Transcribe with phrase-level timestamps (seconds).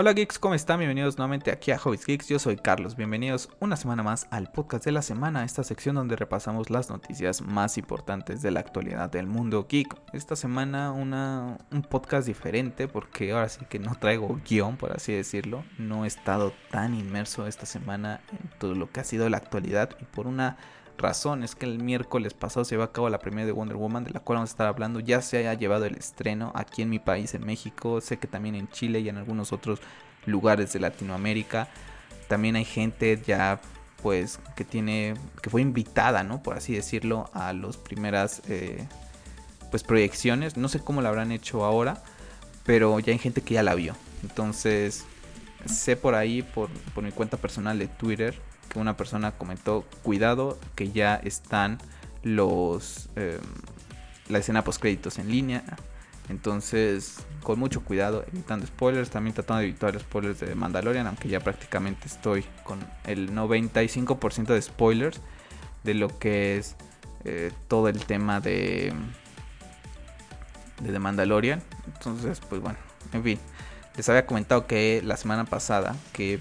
[0.00, 0.78] Hola geeks, ¿cómo están?
[0.78, 2.26] Bienvenidos nuevamente aquí a Hobbies Geeks.
[2.26, 2.96] Yo soy Carlos.
[2.96, 7.42] Bienvenidos una semana más al podcast de la semana, esta sección donde repasamos las noticias
[7.42, 9.94] más importantes de la actualidad del mundo geek.
[10.14, 15.64] Esta semana un podcast diferente porque ahora sí que no traigo guion, por así decirlo.
[15.76, 19.90] No he estado tan inmerso esta semana en todo lo que ha sido la actualidad
[20.00, 20.56] y por una
[21.00, 24.04] razón es que el miércoles pasado se llevó a cabo la premiere de Wonder Woman,
[24.04, 25.00] de la cual vamos a estar hablando.
[25.00, 28.00] Ya se ha llevado el estreno aquí en mi país, en México.
[28.00, 29.80] Sé que también en Chile y en algunos otros
[30.26, 31.68] lugares de Latinoamérica.
[32.28, 33.60] También hay gente ya
[34.02, 38.86] pues que tiene que fue invitada no por así decirlo a las primeras eh,
[39.70, 42.02] pues proyecciones no sé cómo la habrán hecho ahora
[42.64, 45.04] pero ya hay gente que ya la vio entonces
[45.66, 50.58] sé por ahí por, por mi cuenta personal de Twitter que una persona comentó, cuidado
[50.74, 51.78] que ya están
[52.22, 53.38] los em,
[54.28, 55.62] la escena post créditos en línea.
[56.28, 61.40] Entonces, con mucho cuidado, evitando spoilers, también tratando de evitar spoilers de Mandalorian, aunque ya
[61.40, 65.20] prácticamente estoy con el 95% de spoilers
[65.82, 66.76] de lo que es
[67.24, 68.94] eh, todo el tema de
[70.80, 71.62] de The Mandalorian.
[71.86, 72.78] Entonces, pues bueno,
[73.12, 73.38] en fin,
[73.96, 76.38] les había comentado que la semana pasada que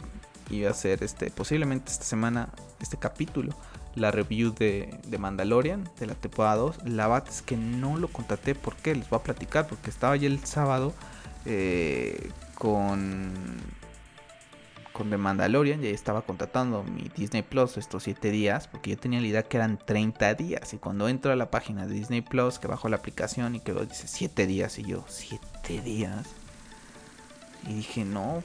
[0.50, 2.50] iba a ser este, posiblemente esta semana,
[2.82, 3.54] este capítulo,
[3.96, 6.86] la review de, de Mandalorian, de la temporada 2.
[6.86, 10.28] La bat es que no lo contraté porque les voy a platicar, porque estaba ya
[10.28, 10.94] el sábado
[11.46, 13.32] eh, con
[15.00, 19.22] con The Mandalorian, ya estaba contratando mi Disney Plus estos 7 días, porque yo tenía
[19.22, 20.74] la idea que eran 30 días.
[20.74, 23.74] Y cuando entro a la página de Disney Plus, que bajo la aplicación y que
[23.74, 26.28] dice 7 días, y yo, 7 días.
[27.66, 28.44] Y dije, no,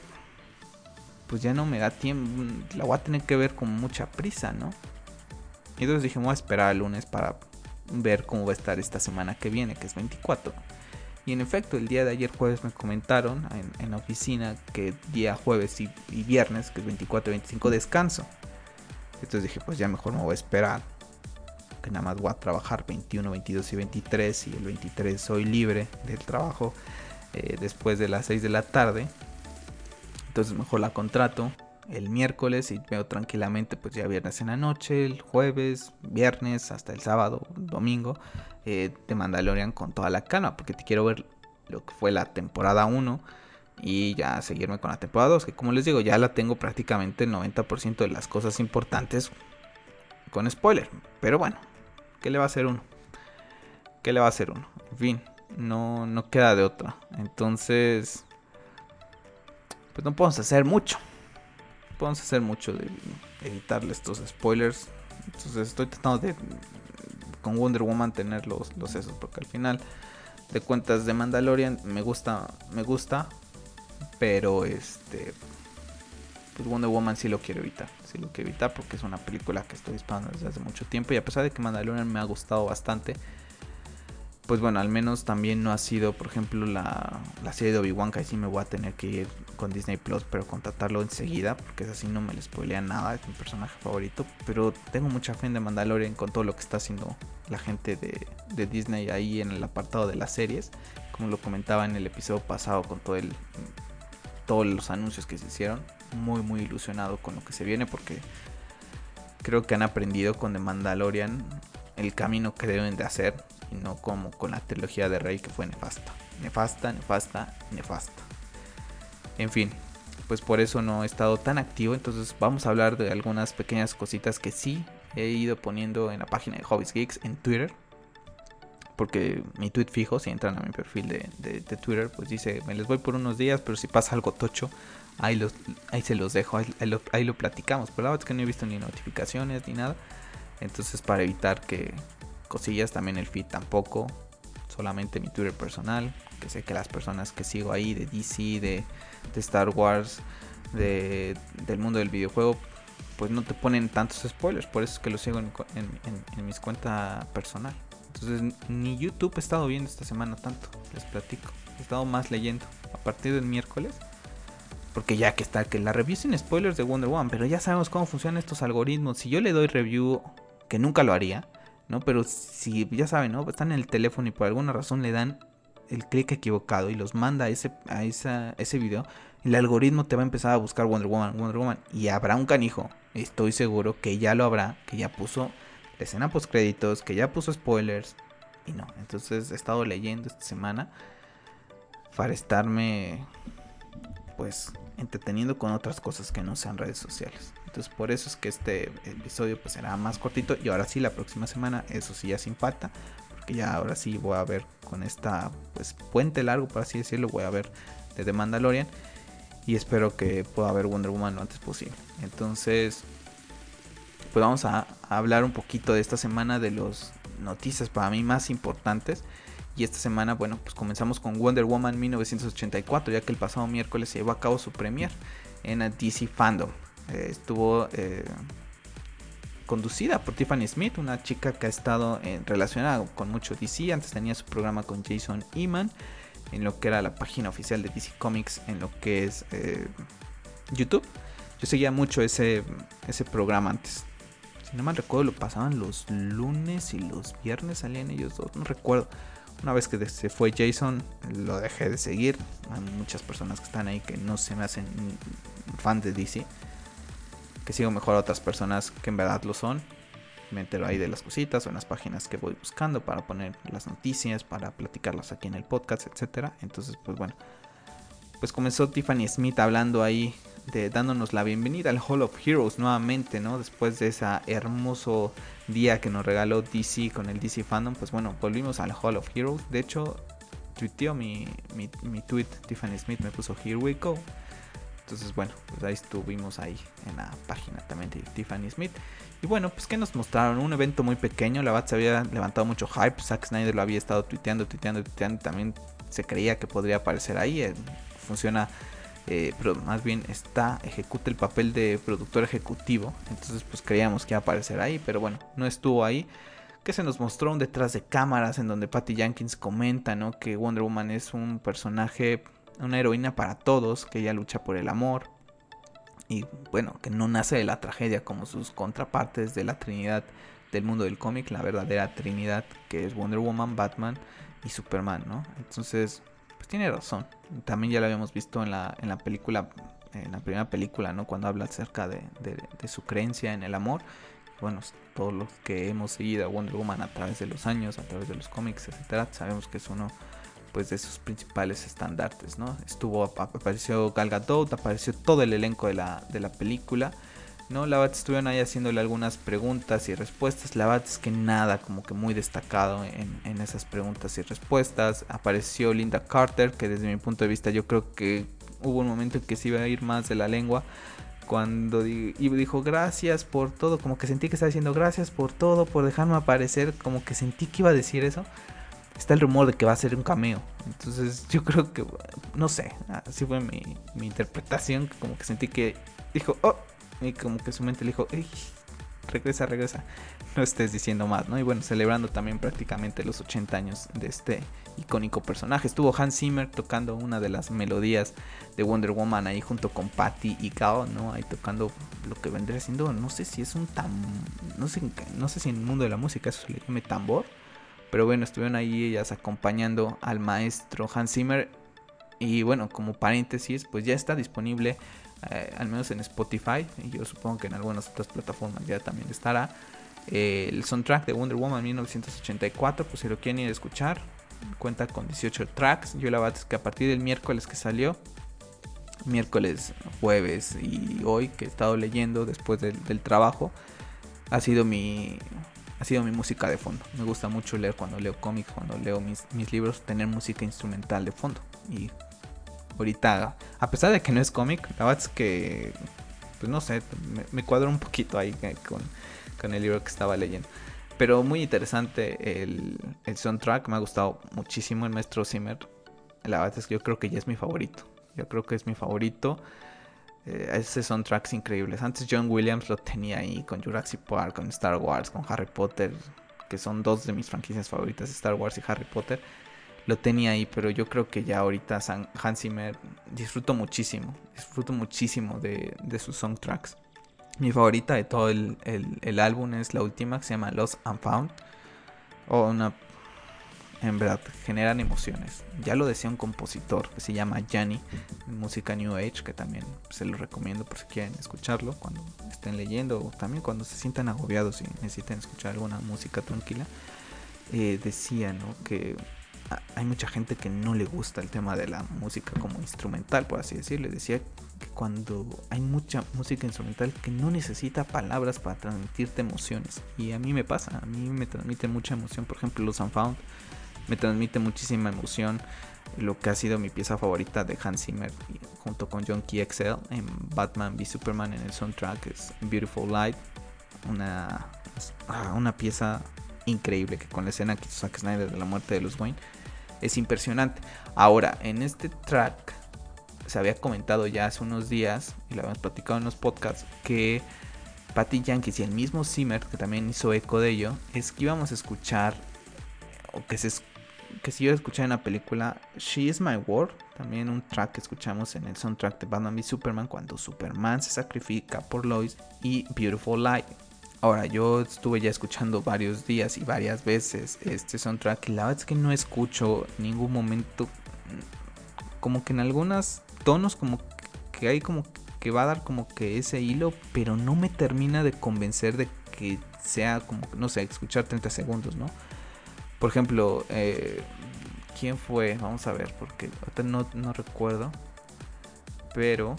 [1.27, 2.43] pues ya no me da tiempo,
[2.75, 4.71] la voy a tener que ver con mucha prisa, ¿no?
[5.77, 7.37] Y entonces dije, voy a esperar el lunes para
[7.91, 10.53] ver cómo va a estar esta semana que viene, que es 24.
[11.25, 13.47] Y en efecto, el día de ayer jueves me comentaron
[13.79, 18.25] en, la oficina que día jueves y, viernes, que es 24 y 25, descanso.
[19.15, 20.81] Entonces dije, pues ya mejor me voy a esperar.
[21.81, 24.47] Que nada más voy a trabajar 21, 22 y 23.
[24.47, 26.73] Y el 23 soy libre del trabajo
[27.33, 29.07] eh, después de las 6 de la tarde.
[30.35, 31.53] Entonces mejor la contrato
[31.89, 36.91] el miércoles y veo tranquilamente pues ya viernes en la noche, el jueves, viernes, hasta
[36.91, 38.19] el sábado, domingo,
[38.65, 41.25] eh, de Mandalorian con toda la calma, porque te quiero ver
[41.69, 43.21] lo que fue la temporada 1
[43.81, 47.23] y ya seguirme con la temporada 2, que como les digo ya la tengo prácticamente
[47.23, 49.31] el 90% de las cosas importantes
[50.31, 50.89] con spoiler,
[51.21, 51.55] pero bueno,
[52.19, 52.81] ¿qué le va a hacer uno?
[54.03, 54.67] ¿Qué le va a hacer uno?
[54.91, 55.21] En fin,
[55.55, 56.97] no, no queda de otra.
[57.17, 58.24] Entonces,
[59.95, 60.97] pues no podemos hacer mucho.
[61.97, 62.89] podemos hacer mucho de
[63.41, 64.87] evitarle estos spoilers.
[65.25, 66.35] Entonces estoy tratando de
[67.41, 69.13] con Wonder Woman tener los, los esos.
[69.13, 69.79] Porque al final
[70.51, 72.53] de cuentas de Mandalorian me gusta.
[72.71, 73.29] Me gusta.
[74.19, 75.33] Pero este.
[76.57, 77.87] Pues Wonder Woman sí lo quiero evitar.
[78.05, 81.13] Sí lo quiero evitar porque es una película que estoy esperando desde hace mucho tiempo.
[81.13, 83.15] Y a pesar de que Mandalorian me ha gustado bastante
[84.47, 87.19] pues bueno, al menos también no ha sido, por ejemplo, la,
[87.51, 90.23] serie de Obi-Wan, que ahí sí me voy a tener que ir con Disney Plus,
[90.23, 94.25] pero contratarlo enseguida, porque es así, no me le spoilea nada, es mi personaje favorito.
[94.45, 97.15] Pero tengo mucha fe en The Mandalorian con todo lo que está haciendo
[97.49, 100.71] la gente de, de Disney ahí en el apartado de las series,
[101.11, 103.33] como lo comentaba en el episodio pasado con todo el,
[104.45, 105.81] todos los anuncios que se hicieron.
[106.15, 108.19] Muy, muy ilusionado con lo que se viene, porque
[109.41, 111.43] creo que han aprendido con The Mandalorian
[111.97, 113.33] el camino que deben de hacer
[113.71, 116.13] y no como con la trilogía de Rey que fue nefasta.
[116.41, 118.21] Nefasta, nefasta, nefasta.
[119.37, 119.71] En fin,
[120.27, 121.93] pues por eso no he estado tan activo.
[121.93, 124.83] Entonces vamos a hablar de algunas pequeñas cositas que sí
[125.15, 127.71] he ido poniendo en la página de Hobbies Geeks en Twitter.
[128.95, 132.87] Porque mi tweet fijo, si entran a mi perfil de, Twitter, pues dice, me les
[132.87, 134.69] voy por unos días, pero si pasa algo tocho,
[135.17, 135.53] ahí, los,
[135.91, 137.91] ahí se los dejo, ahí, lo, ahí lo platicamos.
[137.91, 139.97] Pero la verdad es que no he visto ni notificaciones ni nada.
[140.61, 141.93] Entonces para evitar que,
[142.55, 144.07] cosillas, también el feed tampoco,
[144.69, 148.85] solamente mi Twitter personal, que sé que las personas que sigo ahí de DC, de,
[149.35, 150.19] Star Wars,
[150.71, 151.37] de,
[151.67, 152.55] del mundo del videojuego,
[153.17, 156.61] pues no te ponen tantos spoilers, por eso es que lo sigo en, en, mis
[156.61, 157.75] cuentas personal.
[158.13, 161.51] Entonces ni YouTube he estado viendo esta semana tanto, les platico.
[161.77, 163.95] He estado más leyendo a partir del miércoles.
[164.93, 167.89] Porque ya que está, que la review sin spoilers de Wonder Woman, pero ya sabemos
[167.89, 169.17] cómo funcionan estos algoritmos.
[169.17, 170.21] Si yo le doy review,
[170.69, 171.45] que nunca lo haría,
[171.87, 171.99] ¿no?
[171.99, 173.47] Pero si ya saben, ¿no?
[173.49, 175.39] Están en el teléfono y por alguna razón le dan
[175.89, 179.05] el clic equivocado y los manda a ese, a ese video,
[179.43, 181.79] el algoritmo te va a empezar a buscar Wonder Woman, Wonder Woman.
[181.93, 185.51] Y habrá un canijo, estoy seguro que ya lo habrá, que ya puso
[185.99, 188.15] escena post créditos, que ya puso spoilers.
[188.65, 190.91] Y no, entonces he estado leyendo esta semana
[192.15, 193.23] para estarme,
[194.37, 197.53] pues, entreteniendo con otras cosas que no sean redes sociales.
[197.75, 201.09] Entonces por eso es que este episodio pues será más cortito y ahora sí la
[201.09, 202.89] próxima semana, eso sí ya sin falta,
[203.31, 207.27] porque ya ahora sí voy a ver con esta pues puente largo por así decirlo,
[207.27, 207.69] voy a ver
[208.15, 208.87] de The Mandalorian
[209.67, 211.93] y espero que pueda ver Wonder Woman lo antes posible.
[212.21, 213.03] Entonces
[214.31, 217.11] pues vamos a, a hablar un poquito de esta semana de las
[217.41, 219.25] noticias para mí más importantes.
[219.75, 224.07] Y esta semana, bueno, pues comenzamos con Wonder Woman 1984, ya que el pasado miércoles
[224.07, 225.11] se llevó a cabo su premier
[225.63, 226.69] en DC Fandom.
[227.13, 228.25] Eh, estuvo eh,
[229.65, 233.91] conducida por Tiffany Smith, una chica que ha estado relacionada con mucho DC.
[233.91, 235.91] Antes tenía su programa con Jason Eman
[236.51, 239.87] en lo que era la página oficial de DC Comics, en lo que es eh,
[240.71, 241.03] YouTube.
[241.59, 242.63] Yo seguía mucho ese,
[243.07, 244.03] ese programa antes.
[244.69, 248.63] Si no mal recuerdo, lo pasaban los lunes y los viernes salían ellos dos, no
[248.63, 249.07] recuerdo.
[249.63, 251.01] Una vez que se fue Jason,
[251.33, 252.37] lo dejé de seguir.
[252.71, 254.85] Hay muchas personas que están ahí que no se me hacen
[255.77, 256.45] fan de DC.
[257.65, 259.81] Que sigo mejor a otras personas que en verdad lo son.
[260.51, 263.55] Me entero ahí de las cositas o en las páginas que voy buscando para poner
[263.71, 266.51] las noticias, para platicarlas aquí en el podcast, etc.
[266.61, 267.35] Entonces, pues bueno.
[268.39, 270.35] Pues comenzó Tiffany Smith hablando ahí
[270.91, 273.57] dándonos la bienvenida al Hall of Heroes nuevamente, ¿no?
[273.57, 275.31] Después de ese hermoso
[275.67, 279.29] día que nos regaló DC con el DC Fandom, pues bueno, volvimos al Hall of
[279.35, 279.61] Heroes.
[279.69, 280.17] De hecho,
[280.77, 284.17] tuiteó mi, mi tweet, Tiffany Smith me puso Here we go.
[285.05, 288.91] Entonces, bueno, pues ahí estuvimos ahí en la página también de Tiffany Smith.
[289.41, 291.61] Y bueno, pues que nos mostraron un evento muy pequeño.
[291.61, 293.21] La verdad se había levantado mucho hype.
[293.21, 295.41] Zack Snyder lo había estado tuiteando, tuiteando, tuiteando.
[295.41, 295.75] También
[296.09, 297.71] se creía que podría aparecer ahí.
[298.27, 298.67] Funciona
[299.27, 303.13] eh, pero más bien está, ejecuta el papel de productor ejecutivo.
[303.29, 306.27] Entonces pues creíamos que iba a aparecer ahí, pero bueno, no estuvo ahí.
[306.83, 310.31] Que se nos mostró un detrás de cámaras en donde Patty Jenkins comenta, ¿no?
[310.31, 312.43] Que Wonder Woman es un personaje,
[312.79, 315.29] una heroína para todos, que ella lucha por el amor.
[316.27, 320.23] Y bueno, que no nace de la tragedia como sus contrapartes de la Trinidad
[320.71, 324.17] del mundo del cómic, la verdadera Trinidad que es Wonder Woman, Batman
[324.63, 325.43] y Superman, ¿no?
[325.57, 326.23] Entonces,
[326.57, 327.27] pues tiene razón.
[327.63, 329.69] También ya lo habíamos visto en la, en la película,
[330.13, 331.25] en la primera película, ¿no?
[331.25, 332.21] Cuando habla acerca de,
[332.87, 334.01] su creencia en el amor.
[334.61, 334.79] Bueno,
[335.13, 338.27] todos los que hemos seguido a Wonder Woman a través de los años, a través
[338.27, 340.07] de los cómics, etcétera, sabemos que es uno
[340.75, 342.77] pues de sus principales estandartes, ¿no?
[342.85, 347.11] Estuvo, apareció Gal Gadot, apareció todo el elenco de la, de la película.
[347.69, 347.85] ¿no?
[347.85, 350.75] La verdad estuvieron ahí haciéndole algunas preguntas y respuestas.
[350.75, 355.23] La verdad es que nada como que muy destacado en, esas preguntas y respuestas.
[355.29, 358.45] Apareció Linda Carter, que desde mi punto de vista yo creo que
[358.83, 360.83] hubo un momento en que se iba a ir más de la lengua.
[361.47, 366.03] Cuando dijo gracias por todo, como que sentí que estaba diciendo gracias por todo, por
[366.03, 368.43] dejarme aparecer, como que sentí que iba a decir eso.
[369.17, 370.61] Está el rumor de que va a ser un cameo.
[370.85, 372.05] Entonces yo creo que,
[372.53, 375.95] no sé, así fue mi, mi interpretación, como que sentí que
[376.33, 376.75] dijo, oh,
[377.21, 378.27] y como que su mente le dijo,
[379.31, 380.03] regresa, regresa,
[380.55, 381.57] no estés diciendo más, ¿no?
[381.59, 384.59] Y bueno, celebrando también prácticamente los 80 años de este
[384.97, 385.87] icónico personaje.
[385.87, 388.33] Estuvo Hans Zimmer tocando una de las melodías
[388.77, 391.33] de Wonder Woman ahí junto con Patty y Gal, ¿no?
[391.33, 391.91] Ahí tocando
[392.27, 394.11] lo que vendría siendo, no sé si es un tam...
[394.77, 395.01] No sé,
[395.37, 397.45] no sé si en el mundo de la música eso se le llama tambor.
[398.15, 401.69] Pero bueno, estuvieron ahí ellas acompañando al maestro Hans Zimmer.
[402.39, 404.95] Y bueno, como paréntesis, pues ya está disponible
[405.51, 409.29] eh, al menos en Spotify, y yo supongo que en algunas otras plataformas ya también
[409.29, 409.75] estará.
[410.27, 414.21] Eh, el soundtrack de Wonder Woman 1984, pues si lo quieren ir a escuchar,
[414.77, 416.17] cuenta con 18 tracks.
[416.17, 418.15] Yo la verdad es que a partir del miércoles que salió,
[419.25, 423.73] miércoles, jueves y hoy que he estado leyendo después del, trabajo,
[424.51, 425.37] ha sido mi
[425.99, 427.05] ha sido mi música de fondo.
[427.17, 431.25] Me gusta mucho leer cuando leo cómics, cuando leo mis, mis libros, tener música instrumental
[431.25, 431.61] de fondo.
[431.89, 432.09] Y
[432.97, 435.93] ahorita, a pesar de que no es cómic, la verdad es que,
[436.59, 437.01] pues no sé,
[437.51, 438.55] me, cuadro un poquito ahí
[438.87, 440.67] con, el libro que estaba leyendo.
[441.17, 442.99] Pero muy interesante el,
[443.35, 445.79] soundtrack, me ha gustado muchísimo el maestro Zimmer.
[446.43, 448.03] La verdad es que yo creo que ya es mi favorito.
[448.35, 449.57] Yo creo que es mi favorito.
[450.45, 451.97] Eh, ese soundtrack es increíble.
[451.99, 456.13] Antes John Williams lo tenía ahí con Jurassic Park, con Star Wars, con Harry Potter,
[456.69, 459.39] que son dos de mis franquicias favoritas, Star Wars y Harry Potter
[460.07, 461.99] lo tenía ahí, pero yo creo que ya ahorita
[462.41, 462.95] Hans Zimmer
[463.31, 466.97] disfruto muchísimo, disfruto muchísimo de, sus soundtracks.
[467.59, 471.51] Mi favorita de todo el, álbum es la última que se llama Lost and Found.
[472.47, 472.93] O una.
[474.05, 475.63] En verdad, generan emociones.
[475.83, 477.99] Ya lo decía un compositor que se llama Gianni,
[478.45, 483.19] música New Age, que también se lo recomiendo por si quieren escucharlo cuando estén leyendo
[483.19, 486.85] o también cuando se sientan agobiados y necesiten escuchar alguna música tranquila.
[487.73, 488.75] Eh, decía, ¿no?
[488.83, 489.15] Que
[489.95, 493.59] hay mucha gente que no le gusta el tema de la música como instrumental, por
[493.59, 494.07] así decirlo.
[494.07, 494.39] Decía
[494.79, 500.03] que cuando hay mucha música instrumental que no necesita palabras para transmitirte emociones.
[500.15, 502.45] Y a mí me pasa, a mí me transmite mucha emoción.
[502.45, 503.35] Por ejemplo, Los Unfound
[504.07, 505.61] me transmite muchísima emoción.
[506.17, 508.31] Lo que ha sido mi pieza favorita de Hans Zimmer
[508.83, 513.35] junto con John Key XL en Batman v Superman en el soundtrack es Beautiful Light.
[514.09, 514.67] Una,
[515.27, 516.21] ah, una pieza
[516.65, 519.37] increíble que con la escena que Zack Snyder de la muerte de los Wayne
[520.01, 520.81] es impresionante.
[521.15, 522.73] Ahora, en este track
[523.47, 527.41] se había comentado ya hace unos días y lo habíamos platicado en los podcasts que
[528.13, 531.71] Patty Yankees y el mismo Zimmer, que también hizo eco de ello, es que íbamos
[531.71, 532.33] a escuchar
[533.33, 533.67] o que se
[534.41, 537.93] que se iba a escuchar en la película She is My World, también un track
[537.93, 542.37] que escuchamos en el soundtrack de Batman v Superman cuando Superman se sacrifica por Lois
[542.61, 543.65] y Beautiful Light.
[544.21, 548.79] Ahora, yo estuve ya escuchando varios días y varias veces este soundtrack y la verdad
[548.79, 550.87] es que no escucho ningún momento
[552.19, 553.99] como que en algunos tonos como
[554.51, 555.03] que hay como
[555.39, 559.07] que va a dar como que ese hilo, pero no me termina de convencer de
[559.37, 562.07] que sea como, no sé, escuchar 30 segundos, ¿no?
[562.99, 564.21] Por ejemplo, eh,
[564.99, 565.57] ¿quién fue?
[565.59, 566.49] Vamos a ver, porque
[566.83, 567.91] no, no recuerdo.
[569.13, 569.55] Pero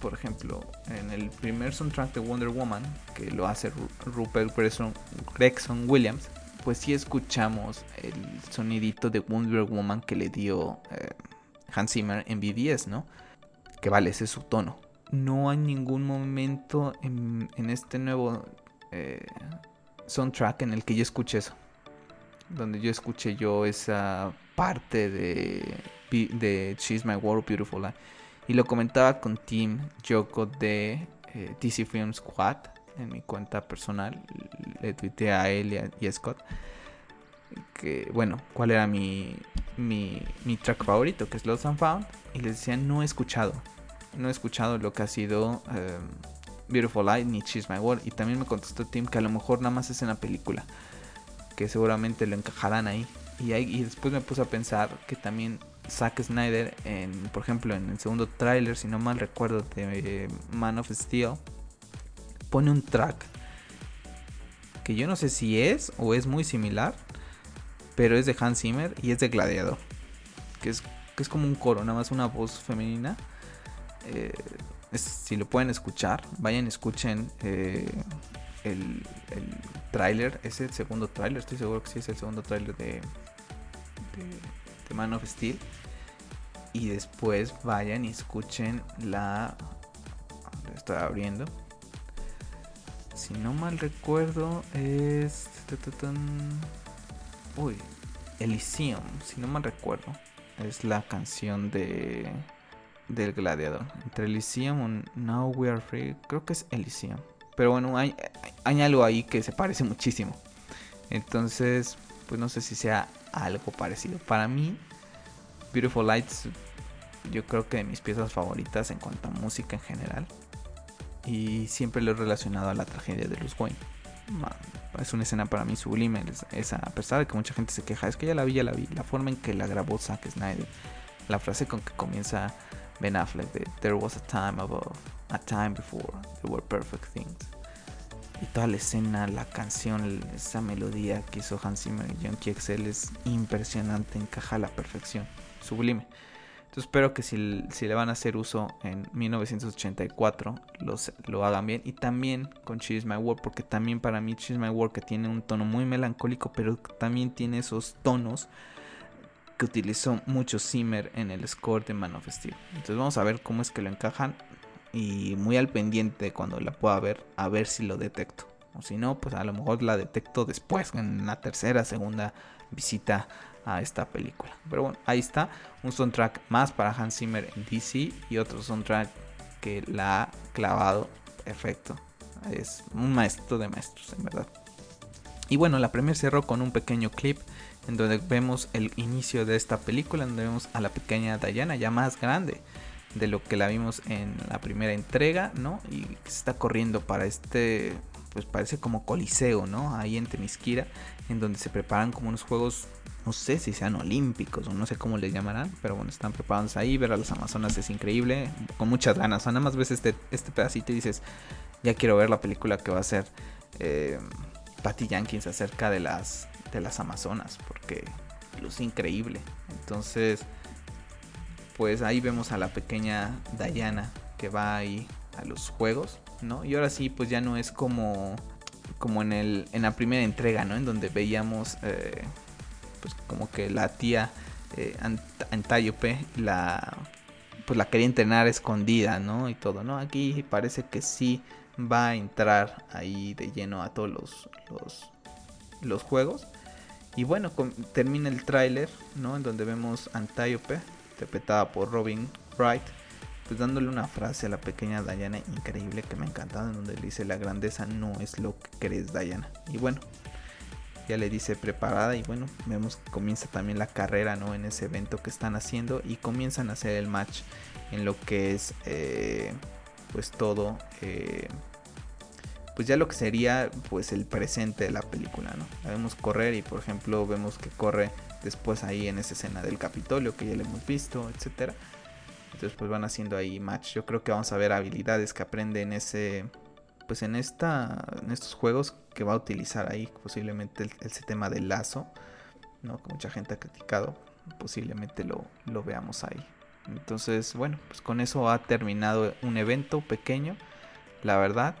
[0.00, 2.82] por ejemplo, en el primer soundtrack de Wonder Woman,
[3.14, 3.70] que lo hace
[4.06, 6.28] Rupert Gregson, Williams,
[6.64, 8.14] pues sí escuchamos el
[8.50, 11.10] sonidito de Wonder Woman que le dio eh,
[11.72, 13.06] Hans Zimmer en BDS, ¿no?
[13.80, 14.78] Que vale, ese es su tono.
[15.10, 18.44] No hay ningún momento en, este nuevo
[18.92, 19.26] eh,
[20.06, 21.54] soundtrack en el que yo escuche eso.
[22.50, 25.78] Donde yo escuché yo esa parte de,
[26.10, 27.96] de She's My World Beautiful Life
[28.50, 32.56] y lo comentaba con Tim Yoko de eh, DC Film Squad
[32.98, 34.20] en mi cuenta personal.
[34.82, 36.38] Le tuiteé a él y a, Scott.
[37.72, 39.36] Que, bueno, cuál era mi,
[39.76, 40.20] mi,
[40.62, 42.06] track favorito, que es Lost and Found.
[42.34, 43.52] Y les decía, no he escuchado.
[44.16, 46.08] No he escuchado lo que ha sido em,
[46.68, 48.04] Beautiful Light ni She's My World.
[48.04, 50.64] Y también me contestó Tim que a lo mejor nada más es en la película.
[51.60, 53.06] Que seguramente lo encajarán ahí.
[53.38, 55.58] Y, ahí, y después me puse a pensar que también
[55.90, 60.78] Zack Snyder, en, por ejemplo, en el segundo tráiler, si no mal recuerdo, de Man
[60.78, 61.34] of Steel,
[62.48, 63.26] pone un track
[64.84, 66.94] que yo no sé si es o es muy similar,
[67.94, 69.76] pero es de Hans Zimmer y es de Gladiador,
[70.62, 70.80] que es,
[71.14, 73.18] que es como un coro, nada más una voz femenina.
[74.06, 74.32] Eh,
[74.94, 77.86] si lo pueden escuchar, vayan, escuchen eh,
[78.64, 79.56] el, el
[79.90, 83.00] tráiler, es el segundo tráiler, estoy seguro que sí es el segundo tráiler de,
[84.88, 85.58] de Man of Steel.
[86.72, 89.56] Y después vayan y escuchen la
[90.74, 91.44] estoy abriendo
[93.14, 95.48] si no mal recuerdo es
[97.56, 97.76] uy
[98.38, 100.12] Elysium si no mal recuerdo
[100.58, 102.30] es la canción de
[103.08, 103.84] del gladiador.
[104.04, 107.18] Entre Elysium y Now We Are Free creo que es Elysium
[107.60, 108.14] pero bueno hay,
[108.64, 110.34] algo ahí que se parece muchísimo
[111.10, 114.78] entonces pues no sé si sea algo parecido para mí
[115.72, 116.48] Beautiful Lights,
[117.30, 120.26] yo creo que de mis piezas favoritas en cuanto a música en general.
[121.26, 123.76] Y siempre lo he relacionado a la tragedia de los Wayne.
[124.98, 126.24] Es una escena para mí sublime.
[126.50, 128.64] Esa, a pesar de que mucha gente se queja, es que ya la vi, ya
[128.64, 128.88] la vi.
[128.94, 130.66] La forma en que la grabó Zack Snyder,
[131.28, 132.52] la frase con que comienza
[132.98, 134.96] Ben Affleck de There was a time above,
[135.28, 137.36] a time before, there were perfect things.
[138.42, 142.86] Y toda la escena, la canción, esa melodía que hizo Hans Zimmer y John XL
[142.86, 145.26] es impresionante, encaja a la perfección
[145.60, 146.06] sublime.
[146.70, 151.66] Entonces espero que si, si, le van a hacer uso en 1984 los, lo hagan
[151.66, 151.82] bien.
[151.84, 155.28] Y también con Cheese My World, porque también para mí Cheese My World que tiene
[155.28, 158.48] un tono muy melancólico, pero también tiene esos tonos
[159.58, 162.54] que utilizó mucho Zimmer en el score de Man of Steel.
[162.70, 164.36] Entonces vamos a ver cómo es que lo encajan
[164.92, 168.46] y muy al pendiente cuando la pueda ver, a ver si lo detecto.
[168.74, 172.32] O si no, pues a lo mejor la detecto después, en la tercera, segunda
[172.70, 173.28] visita
[173.64, 174.52] a esta película.
[174.68, 175.50] Pero bueno, ahí está.
[175.82, 179.10] Un soundtrack más para Hans Zimmer en DC y otro soundtrack
[179.60, 181.08] que la ha clavado
[181.44, 181.96] perfecto.
[182.50, 184.46] Es un maestro de maestros, en verdad.
[185.48, 187.38] Y bueno, la premier cerró con un pequeño clip
[187.88, 191.90] en donde vemos el inicio de esta película, donde vemos a la pequeña Diana ya
[191.90, 192.60] más grande
[193.14, 195.80] de lo que la vimos en la primera entrega, ¿no?
[195.90, 197.94] Y se está corriendo para este,
[198.32, 199.96] pues parece como coliseo, ¿no?
[199.96, 200.86] Ahí en Temisquira,
[201.28, 202.86] en donde se preparan como unos juegos,
[203.26, 206.76] no sé si sean olímpicos o no sé cómo le llamarán, pero bueno, están preparados
[206.76, 210.14] ahí, ver a las Amazonas es increíble, con muchas ganas, o nada más ves este,
[210.30, 211.22] este pedacito y dices,
[211.82, 213.26] ya quiero ver la película que va a hacer
[213.78, 214.18] eh,
[214.82, 218.04] Patty Jenkins acerca de las, de las Amazonas, porque
[218.60, 219.40] luz increíble.
[219.80, 220.40] Entonces,
[221.80, 223.30] pues ahí vemos a la pequeña
[223.72, 225.06] Diana que va ahí
[225.38, 226.62] a los juegos, ¿no?
[226.62, 228.36] Y ahora sí, pues ya no es como
[228.98, 230.76] como en el en la primera entrega, ¿no?
[230.76, 232.22] En donde veíamos eh,
[233.00, 234.30] pues como que la tía
[234.76, 234.94] eh,
[236.36, 236.98] la
[237.64, 239.48] pues la quería entrenar escondida, ¿no?
[239.48, 239.96] Y todo, ¿no?
[239.96, 241.40] Aquí parece que sí
[241.80, 245.10] va a entrar ahí de lleno a todos los, los,
[245.80, 246.46] los juegos.
[247.16, 247.50] Y bueno,
[247.94, 249.34] termina el tráiler, ¿no?
[249.34, 250.78] En donde vemos Antiope,
[251.20, 252.82] interpretada por Robin Wright,
[253.46, 256.94] pues dándole una frase a la pequeña Diana increíble que me ha encantado, en donde
[256.94, 259.50] dice la grandeza no es lo que crees Diana.
[259.68, 260.00] Y bueno,
[261.08, 264.54] ya le dice preparada y bueno, vemos que comienza también la carrera, ¿no?
[264.54, 267.42] En ese evento que están haciendo y comienzan a hacer el match
[267.92, 269.52] en lo que es, eh,
[270.12, 271.48] pues todo, eh,
[272.76, 275.66] pues ya lo que sería, pues el presente de la película, ¿no?
[275.84, 278.10] La vemos correr y por ejemplo vemos que corre
[278.42, 281.74] después ahí en esa escena del Capitolio que ya le hemos visto, etcétera.
[282.52, 283.94] Entonces pues van haciendo ahí match.
[283.94, 286.44] Yo creo que vamos a ver habilidades que aprende en ese
[287.06, 291.50] pues en esta en estos juegos que va a utilizar ahí posiblemente el, el tema
[291.50, 292.06] del lazo,
[292.82, 293.02] ¿no?
[293.02, 294.14] Que mucha gente ha criticado,
[294.58, 296.46] posiblemente lo, lo veamos ahí.
[296.86, 300.56] Entonces, bueno, pues con eso ha terminado un evento pequeño,
[301.22, 301.76] la verdad.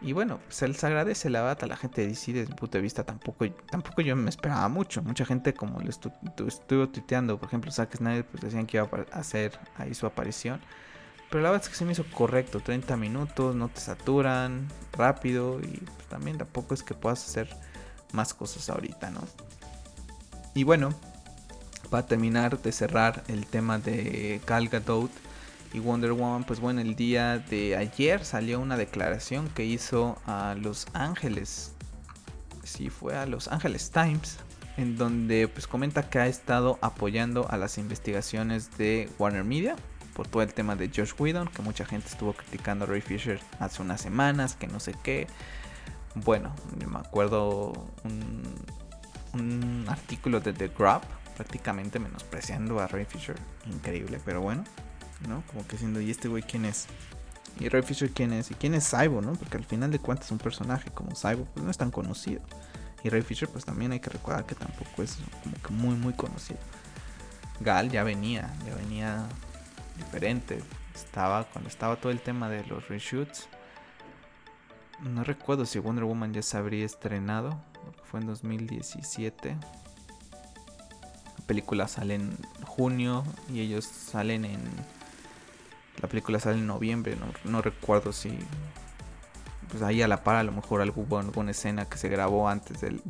[0.00, 2.78] Y bueno, se les agradece la verdad a la gente de DC desde mi punto
[2.78, 3.04] de vista.
[3.04, 5.02] Tampoco, tampoco yo me esperaba mucho.
[5.02, 9.18] Mucha gente, como le estuve tuiteando, por ejemplo, Zack Snyder, pues decían que iba a
[9.18, 10.60] hacer ahí su aparición.
[11.30, 15.60] Pero la verdad es que se me hizo correcto, 30 minutos, no te saturan, rápido
[15.60, 17.48] y pues, también tampoco es que puedas hacer
[18.12, 19.20] más cosas ahorita, ¿no?
[20.54, 20.94] Y bueno,
[21.90, 25.10] para terminar de cerrar el tema de Gal Gadot
[25.72, 30.54] y Wonder Woman, pues bueno, el día de ayer salió una declaración que hizo a
[30.60, 31.74] Los Ángeles,
[32.62, 34.38] sí fue a Los Ángeles Times,
[34.76, 39.76] en donde pues comenta que ha estado apoyando a las investigaciones de Warner Media
[40.14, 43.38] por todo el tema de Josh Whedon, que mucha gente estuvo criticando a Ray Fisher
[43.60, 45.26] hace unas semanas, que no sé qué.
[46.14, 46.54] Bueno,
[46.90, 47.72] me acuerdo
[49.34, 51.02] un, artículo de The Grab,
[51.36, 54.64] prácticamente menospreciando a Ray Fisher, increíble, pero bueno,
[55.28, 55.42] ¿no?
[55.46, 56.86] Como que siendo, ¿y este güey quién es?
[57.58, 58.50] ¿Y Ray Fisher quién es?
[58.50, 59.32] ¿Y quién es Cybo, no?
[59.32, 62.42] Porque al final de cuentas un personaje como Cybo pues no es tan conocido.
[63.02, 66.12] Y Ray Fisher pues también hay que recordar que tampoco es como que muy muy
[66.12, 66.58] conocido.
[67.60, 69.26] Gal ya venía, ya venía
[69.96, 70.62] diferente.
[70.94, 73.48] Estaba cuando estaba todo el tema de los reshoots.
[75.00, 77.58] No recuerdo si Wonder Woman ya se habría estrenado.
[78.04, 79.56] Fue en 2017.
[81.38, 84.60] La película sale en junio y ellos salen en...
[86.00, 87.16] La película sale en noviembre.
[87.44, 88.38] no recuerdo si
[89.68, 92.80] pues ahí a la par a lo mejor alguna, alguna escena que se grabó antes
[92.80, 93.02] del,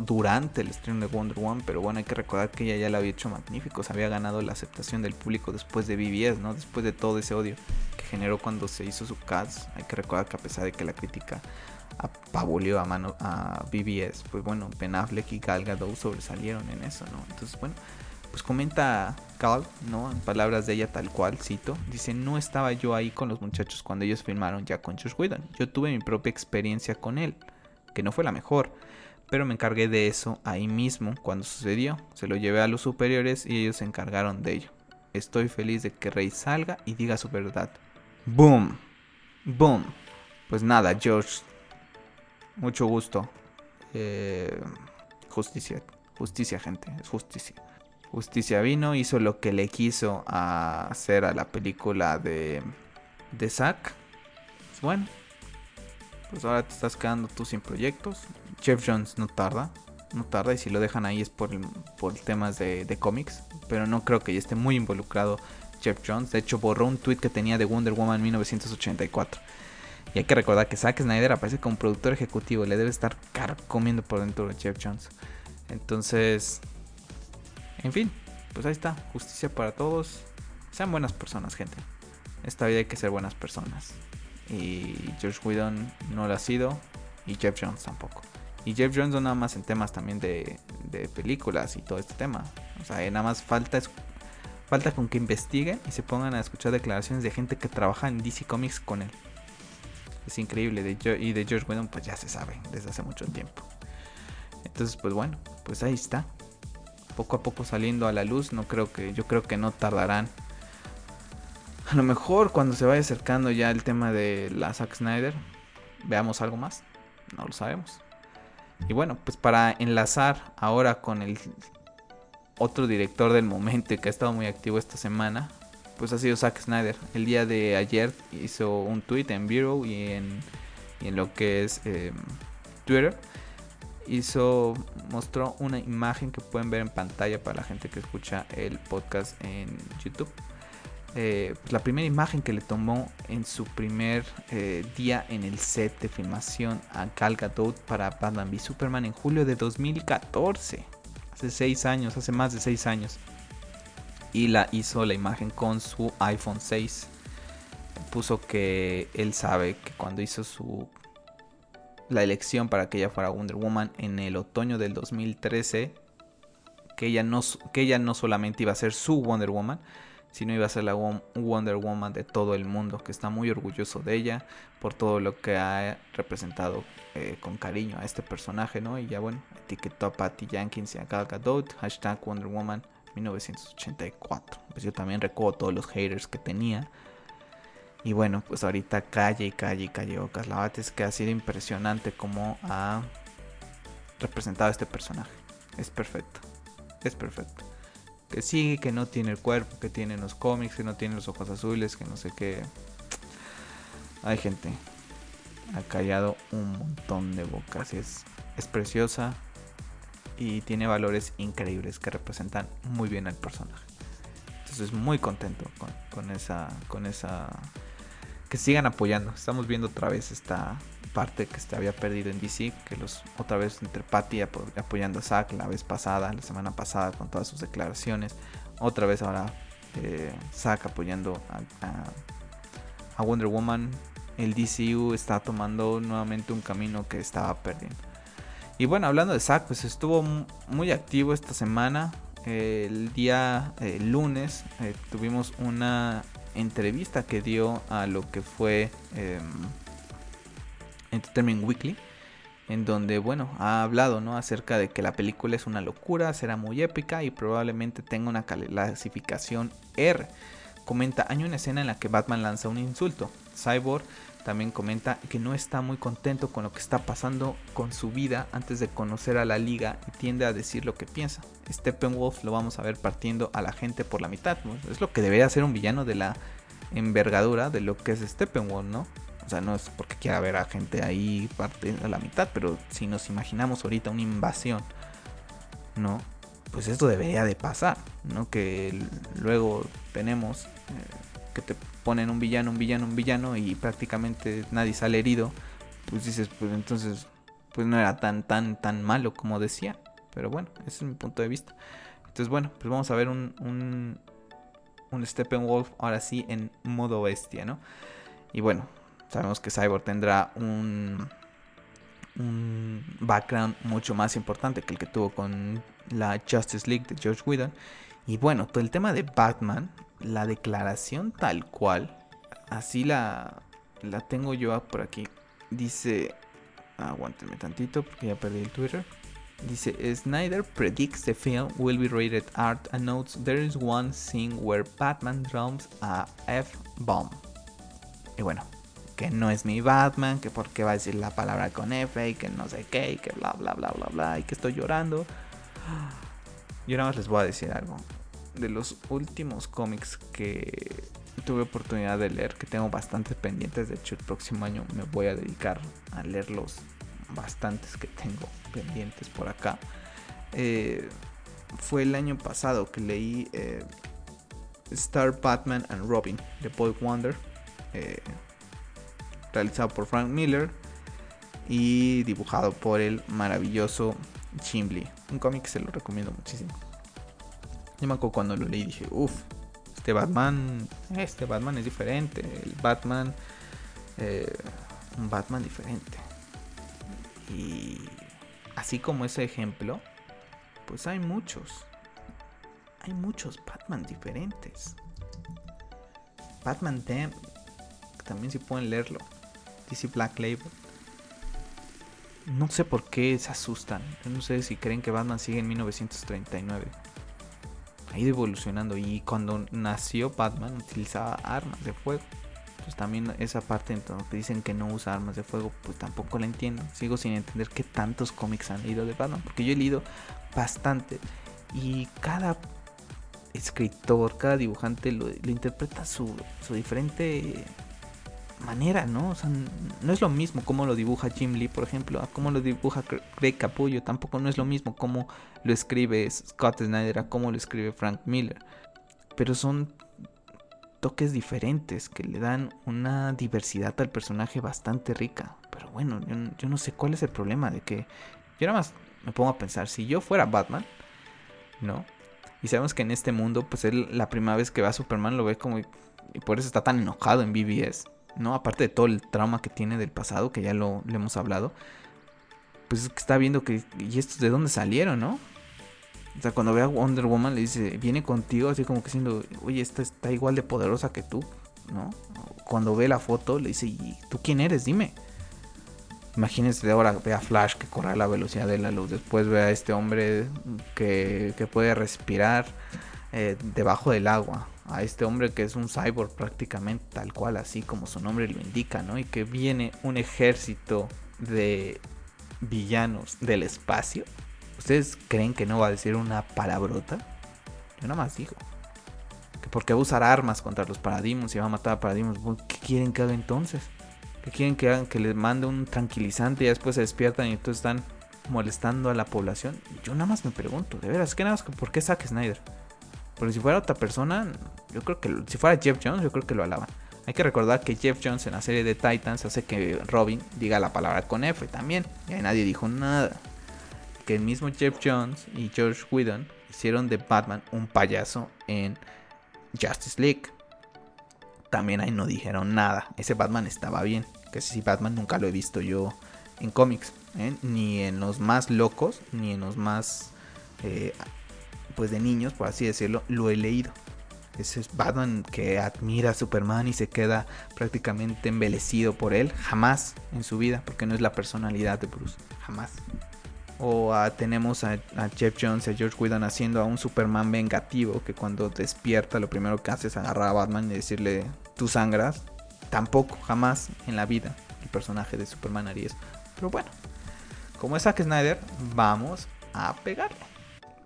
[0.00, 2.98] durante el stream de Wonder Woman, pero bueno, hay que recordar que ella ya la
[2.98, 6.54] había hecho magnífico, se había ganado la aceptación del público después de BBS, ¿no?
[6.54, 7.54] Después de todo ese odio
[7.96, 10.84] que generó cuando se hizo su cast, hay que recordar que a pesar de que
[10.84, 11.40] la crítica
[11.98, 17.04] apabulió a mano a BBS, pues bueno, Ben Affleck y Gal Gadot sobresalieron en eso,
[17.12, 17.22] ¿no?
[17.30, 17.74] Entonces, bueno,
[18.30, 20.10] pues comenta Cal, ¿no?
[20.10, 23.82] En palabras de ella tal cual, cito, dice, no estaba yo ahí con los muchachos
[23.82, 25.42] cuando ellos filmaron ya con Josh Whedon.
[25.58, 27.34] Yo tuve mi propia experiencia con él,
[27.94, 28.72] que no fue la mejor,
[29.30, 31.96] pero me encargué de eso ahí mismo cuando sucedió.
[32.14, 34.70] Se lo llevé a los superiores y ellos se encargaron de ello.
[35.12, 37.70] Estoy feliz de que Rey salga y diga su verdad.
[38.26, 38.78] Boom.
[39.44, 39.84] Boom.
[40.48, 41.42] Pues nada, George.
[42.56, 43.28] Mucho gusto.
[43.94, 44.60] Eh,
[45.28, 45.82] justicia.
[46.18, 46.92] Justicia, gente.
[47.00, 47.56] Es justicia.
[48.10, 52.62] Justicia vino, hizo lo que le quiso hacer a la película de,
[53.32, 53.92] de Zack.
[54.70, 55.06] Pues bueno,
[56.30, 58.22] pues ahora te estás quedando tú sin proyectos.
[58.60, 59.70] Jeff Jones no tarda,
[60.12, 61.50] no tarda y si lo dejan ahí es por,
[61.98, 63.42] por temas de, de cómics.
[63.68, 65.38] Pero no creo que ya esté muy involucrado
[65.80, 66.32] Jeff Jones.
[66.32, 69.40] De hecho, borró un tweet que tenía de Wonder Woman 1984.
[70.14, 72.66] Y hay que recordar que Zack Snyder aparece como productor ejecutivo.
[72.66, 73.16] Le debe estar
[73.68, 75.08] comiendo por dentro de Jeff Jones.
[75.68, 76.60] Entonces,
[77.82, 78.10] en fin,
[78.52, 78.94] pues ahí está.
[79.12, 80.22] Justicia para todos.
[80.70, 81.76] Sean buenas personas, gente.
[82.44, 83.92] Esta vida hay que ser buenas personas.
[84.48, 86.78] Y George Whedon no lo ha sido.
[87.26, 88.22] Y Jeff Jones tampoco.
[88.64, 90.58] Y Jeff Jones no nada más en temas también de,
[91.14, 92.44] películas y todo este tema.
[92.80, 93.80] O sea, nada más falta,
[94.68, 98.18] falta con que investiguen y se pongan a escuchar declaraciones de gente que trabaja en
[98.18, 99.10] DC Comics con él.
[100.26, 100.82] Es increíble.
[101.18, 103.66] y de George Whedon pues ya se sabe desde hace mucho tiempo.
[104.64, 106.26] Entonces pues bueno, pues ahí está
[107.20, 108.54] poco a poco saliendo a la luz.
[108.54, 110.26] No creo que, yo creo que no tardarán.
[111.90, 115.34] A lo mejor cuando se vaya acercando ya el tema de la Zack Snyder,
[116.04, 116.82] veamos algo más.
[117.36, 118.00] No lo sabemos.
[118.88, 121.38] Y bueno, pues para enlazar ahora con el
[122.58, 125.50] otro director del momento que ha estado muy activo esta semana,
[125.98, 126.96] pues ha sido Zack Snyder.
[127.12, 130.40] El día de ayer hizo un tweet en Bureau y en,
[131.02, 132.14] en lo que es em,
[132.86, 133.14] Twitter.
[134.06, 134.74] Hizo,
[135.10, 139.42] mostró una imagen que pueden ver en pantalla para la gente que escucha el podcast
[139.44, 140.28] en YouTube.
[141.16, 145.58] Eh, pues, la primera imagen que le tomó en su primer eh, día en el
[145.58, 150.84] set de filmación a Gal Gadot para Batman v Superman en julio de 2014.
[151.32, 153.18] Hace 6 años, hace más de 6 años.
[154.32, 157.08] Y la hizo la imagen con su iPhone 6.
[158.12, 160.88] Puso que él sabe que cuando hizo su
[162.10, 165.94] la elección para que ella fuera Wonder Woman en el otoño del 2013,
[166.96, 167.40] que ella no,
[167.72, 169.80] que ella no solamente iba a ser su Wonder Woman,
[170.32, 174.00] sino iba a ser la Wonder Woman de todo el mundo, que está muy orgulloso
[174.00, 174.46] de ella
[174.80, 178.98] por todo lo que ha representado eh, con cariño a este personaje, ¿no?
[178.98, 182.82] Y ya bueno, etiquetó a Patty Jenkins y a Gal Gadot, hashtag Wonder Woman
[183.14, 184.60] 1984.
[184.70, 186.90] Pues yo también recuerdo todos los haters que tenía.
[188.02, 190.46] Y bueno, pues ahorita calle y calle y calle Ocas
[190.78, 193.02] es que ha sido impresionante como ha
[194.18, 195.32] representado este personaje.
[195.76, 196.40] Es perfecto,
[197.04, 197.70] es perfecto
[198.30, 201.16] que sí, que no tiene el cuerpo que tiene en los cómics, que no tiene
[201.16, 202.62] los ojos azules, que no sé qué.
[204.22, 204.70] Hay gente.
[205.74, 207.92] Ha callado un montón de bocas.
[207.92, 208.24] Es,
[208.72, 209.32] preciosa
[210.36, 213.82] y tiene valores increíbles que representan muy bien al personaje.
[214.58, 216.68] Entonces muy contento con, con esa.
[216.86, 217.48] con esa.
[218.50, 219.32] Que sigan apoyando.
[219.34, 220.76] Estamos viendo otra vez esta,
[221.12, 225.22] parte que se había perdido en DC, que los otra vez entre Patty apoyando a
[225.22, 228.36] Zack la vez pasada, la semana pasada con todas sus declaraciones,
[228.78, 229.46] otra vez ahora
[230.02, 231.42] eh, Zack apoyando
[231.80, 233.90] a, Wonder Woman,
[234.38, 237.98] el DCU está tomando nuevamente un camino que estaba perdiendo.
[238.78, 240.24] Y bueno, hablando de Zack, pues estuvo
[240.68, 242.12] muy activo esta semana.
[242.46, 246.22] el día eh, lunes eh, tuvimos una
[246.54, 249.40] entrevista que dio a lo que fue em,
[251.10, 251.96] Entertainment Weekly,
[252.68, 254.36] en donde, bueno, ha hablado, ¿no?
[254.36, 258.44] Acerca de que la película es una locura, será muy épica y probablemente tenga una
[258.44, 260.28] clasificación R.
[260.84, 263.30] Comenta, hay una escena en la que Batman lanza un insulto.
[263.56, 264.04] Cyborg
[264.44, 268.46] también comenta que no está muy contento con lo que está pasando con su vida
[268.52, 271.42] antes de conocer a la liga y tiende a decir lo que piensa.
[271.70, 274.58] Steppenwolf lo vamos a ver partiendo a la gente por la mitad.
[274.90, 276.36] Es lo que debería ser un villano de la
[276.94, 279.06] envergadura de lo que es Steppenwolf, ¿no?
[279.44, 282.78] O sea, no es porque quiera ver a gente ahí parte a la mitad, pero
[282.90, 284.82] si nos imaginamos ahorita una invasión,
[285.96, 286.20] ¿no?
[286.70, 288.48] Pues esto debería de pasar, ¿no?
[288.48, 288.96] Que
[289.40, 290.68] luego tenemos eh,
[291.52, 295.52] que te ponen un villano, un villano, un villano y prácticamente nadie sale herido.
[296.10, 297.26] Pues dices, pues entonces,
[297.74, 299.96] pues no era tan, tan, tan malo como decía.
[300.34, 301.74] Pero bueno, ese es mi punto de vista.
[302.20, 304.18] Entonces, bueno, pues vamos a ver un, un,
[305.10, 307.78] un Steppenwolf ahora sí en modo bestia, ¿no?
[308.52, 308.86] Y bueno,
[309.30, 311.28] Sabemos que Cyborg tendrá un,
[312.36, 317.42] un background mucho más importante que el que tuvo con la Justice League de George
[317.46, 317.72] Whedon.
[318.26, 319.88] Y bueno, todo el tema de Batman,
[320.20, 322.16] la declaración tal cual,
[322.68, 323.62] así la,
[324.02, 325.26] la tengo yo por aquí.
[325.70, 326.34] Dice,
[326.98, 329.04] aguántenme tantito porque ya perdí el Twitter.
[329.68, 334.56] Dice, Snyder predicts the film will be rated R and notes there is one scene
[334.56, 337.30] where Batman drums a F-bomb.
[338.38, 338.62] Y bueno,
[339.16, 342.34] que no es mi Batman, que porque va a decir la palabra con F y
[342.34, 345.26] que no sé qué, y que bla bla bla bla bla, y que estoy llorando.
[346.86, 347.98] Y ahora más les voy a decir algo.
[348.54, 351.04] De los últimos cómics que
[351.44, 355.26] tuve oportunidad de leer, que tengo bastantes pendientes, de hecho el próximo año me voy
[355.26, 355.80] a dedicar
[356.12, 356.76] a leer los
[357.34, 359.78] bastantes que tengo pendientes por acá.
[360.52, 361.08] Eh,
[361.78, 363.84] fue el año pasado que leí eh,
[364.90, 367.36] Star Batman and Robin de Paul Wonder.
[367.94, 368.18] Eh,
[369.52, 370.70] realizado por Frank Miller
[371.68, 374.14] y dibujado por el maravilloso
[374.60, 375.08] Chimbley.
[375.30, 376.89] Un cómic que se lo recomiendo muchísimo.
[378.00, 379.42] Yo me acuerdo cuando lo leí dije, uff,
[379.96, 382.40] este Batman, este Batman es diferente.
[382.40, 383.34] El Batman,
[384.16, 384.52] eh,
[385.18, 386.18] un Batman diferente.
[387.50, 387.98] Y
[388.76, 390.00] así como ese ejemplo,
[390.86, 391.84] pues hay muchos.
[393.02, 394.96] Hay muchos Batman diferentes.
[396.64, 397.32] Batman Damn,
[398.24, 399.18] también si pueden leerlo.
[399.90, 400.70] DC Black Label.
[402.46, 404.02] No sé por qué se asustan.
[404.24, 406.86] no sé si creen que Batman sigue en 1939.
[408.12, 412.22] Ha ido evolucionando y cuando nació Batman utilizaba armas de fuego.
[412.84, 416.38] Pues también esa parte en donde dicen que no usa armas de fuego, pues tampoco
[416.38, 416.82] la entiendo.
[416.94, 420.02] Sigo sin entender qué tantos cómics han leído de Batman, porque yo he leído
[420.56, 421.20] bastante
[421.74, 422.56] Y cada
[423.52, 426.34] escritor, cada dibujante lo, interpreta su,
[426.66, 427.64] su diferente
[428.60, 429.30] manera, ¿no?
[429.30, 429.50] O sea,
[430.02, 433.02] no es lo mismo como lo dibuja Jim Lee, por ejemplo, a cómo lo dibuja
[433.02, 435.28] Craig Capullo, tampoco no es lo mismo como
[435.64, 438.64] lo escribe Scott Snyder, a cómo lo escribe Frank Miller.
[439.36, 439.92] Pero son
[441.00, 445.56] toques diferentes que le dan una diversidad al personaje bastante rica.
[445.70, 446.20] Pero bueno,
[446.58, 448.06] yo, no sé cuál es el problema de que
[448.58, 448.92] yo nada más
[449.24, 450.84] me pongo a pensar, si yo fuera Batman,
[451.80, 452.04] ¿no?
[452.62, 455.36] Y sabemos que en este mundo, pues él la primera vez que va a Superman
[455.36, 455.78] lo ve como...
[455.78, 458.04] Y por eso está tan enojado en BBS.
[458.36, 458.54] ¿No?
[458.54, 461.72] Aparte de todo el trauma que tiene del pasado, que ya lo, hemos hablado,
[462.88, 465.38] pues es que está viendo que, ¿y estos de dónde salieron, no?
[466.38, 469.42] O sea, cuando ve a Wonder Woman le dice, viene contigo, así como que diciendo,
[469.62, 471.44] oye, esta está igual de poderosa que tú,
[471.92, 472.10] ¿no?
[472.64, 474.84] Cuando ve la foto le dice, ¿y tú quién eres?
[474.84, 475.12] Dime.
[476.36, 479.10] Imagínense de ahora ve a Flash que corre a la velocidad de la luz.
[479.10, 480.46] Después ve a este hombre
[480.94, 482.66] que, que puede respirar
[483.32, 487.82] eh, debajo del agua a este hombre que es un cyborg prácticamente tal cual, así
[487.82, 489.18] como su nombre lo indica, ¿no?
[489.18, 492.00] Y que viene un ejército de
[492.60, 494.24] villanos del espacio.
[494.78, 497.18] ¿Ustedes creen que no va a decir una palabrota?
[498.00, 498.56] Yo nada más digo.
[499.60, 502.38] Que porque va a usar armas contra los paradigmas y va a matar a paradigmas.
[502.66, 503.82] ¿Qué quieren que haga entonces?
[504.42, 505.06] ¿Qué quieren que hagan?
[505.06, 508.02] Que les mande un tranquilizante y después se despiertan y entonces están
[508.48, 509.78] molestando a la población.
[510.02, 511.62] Yo nada más me pregunto, de veras, ¿qué nada más?
[511.62, 512.60] ¿Por qué Zack Snyder?
[513.40, 514.52] Porque si fuera otra persona,
[514.92, 516.90] yo creo que si fuera Jeff Jones, yo creo que lo alaban.
[517.26, 520.78] Hay que recordar que Jeff Jones en la serie de Titans hace que Robin diga
[520.78, 522.04] la palabra con F también.
[522.28, 523.40] Y ahí nadie dijo nada.
[524.26, 528.98] Que el mismo Jeff Jones y George Whedon hicieron de Batman un payaso en
[529.72, 530.42] Justice League.
[531.70, 533.08] También ahí no dijeron nada.
[533.16, 534.26] Ese Batman estaba bien.
[534.52, 536.12] Que si Batman nunca lo he visto yo
[536.60, 537.14] en cómics.
[537.38, 537.54] ¿eh?
[537.62, 540.32] Ni en los más locos, ni en los más
[540.82, 541.14] eh,
[541.94, 543.92] pues de niños, por así decirlo, lo he leído.
[544.58, 549.52] Ese es Batman que admira a Superman y se queda prácticamente embelecido por él.
[549.52, 552.36] Jamás en su vida, porque no es la personalidad de Bruce.
[552.66, 552.90] Jamás.
[553.78, 554.98] O tenemos a,
[555.34, 559.48] Jeff Jones y a George Whedon haciendo a un Superman vengativo que cuando despierta lo
[559.48, 562.42] primero que hace es agarrar a Batman y decirle, tú sangras.
[562.90, 566.16] Tampoco, jamás en la vida el personaje de Superman haría eso.
[566.56, 566.90] Pero bueno,
[567.80, 568.60] como es Zack Snyder,
[568.94, 570.49] vamos a pegarle.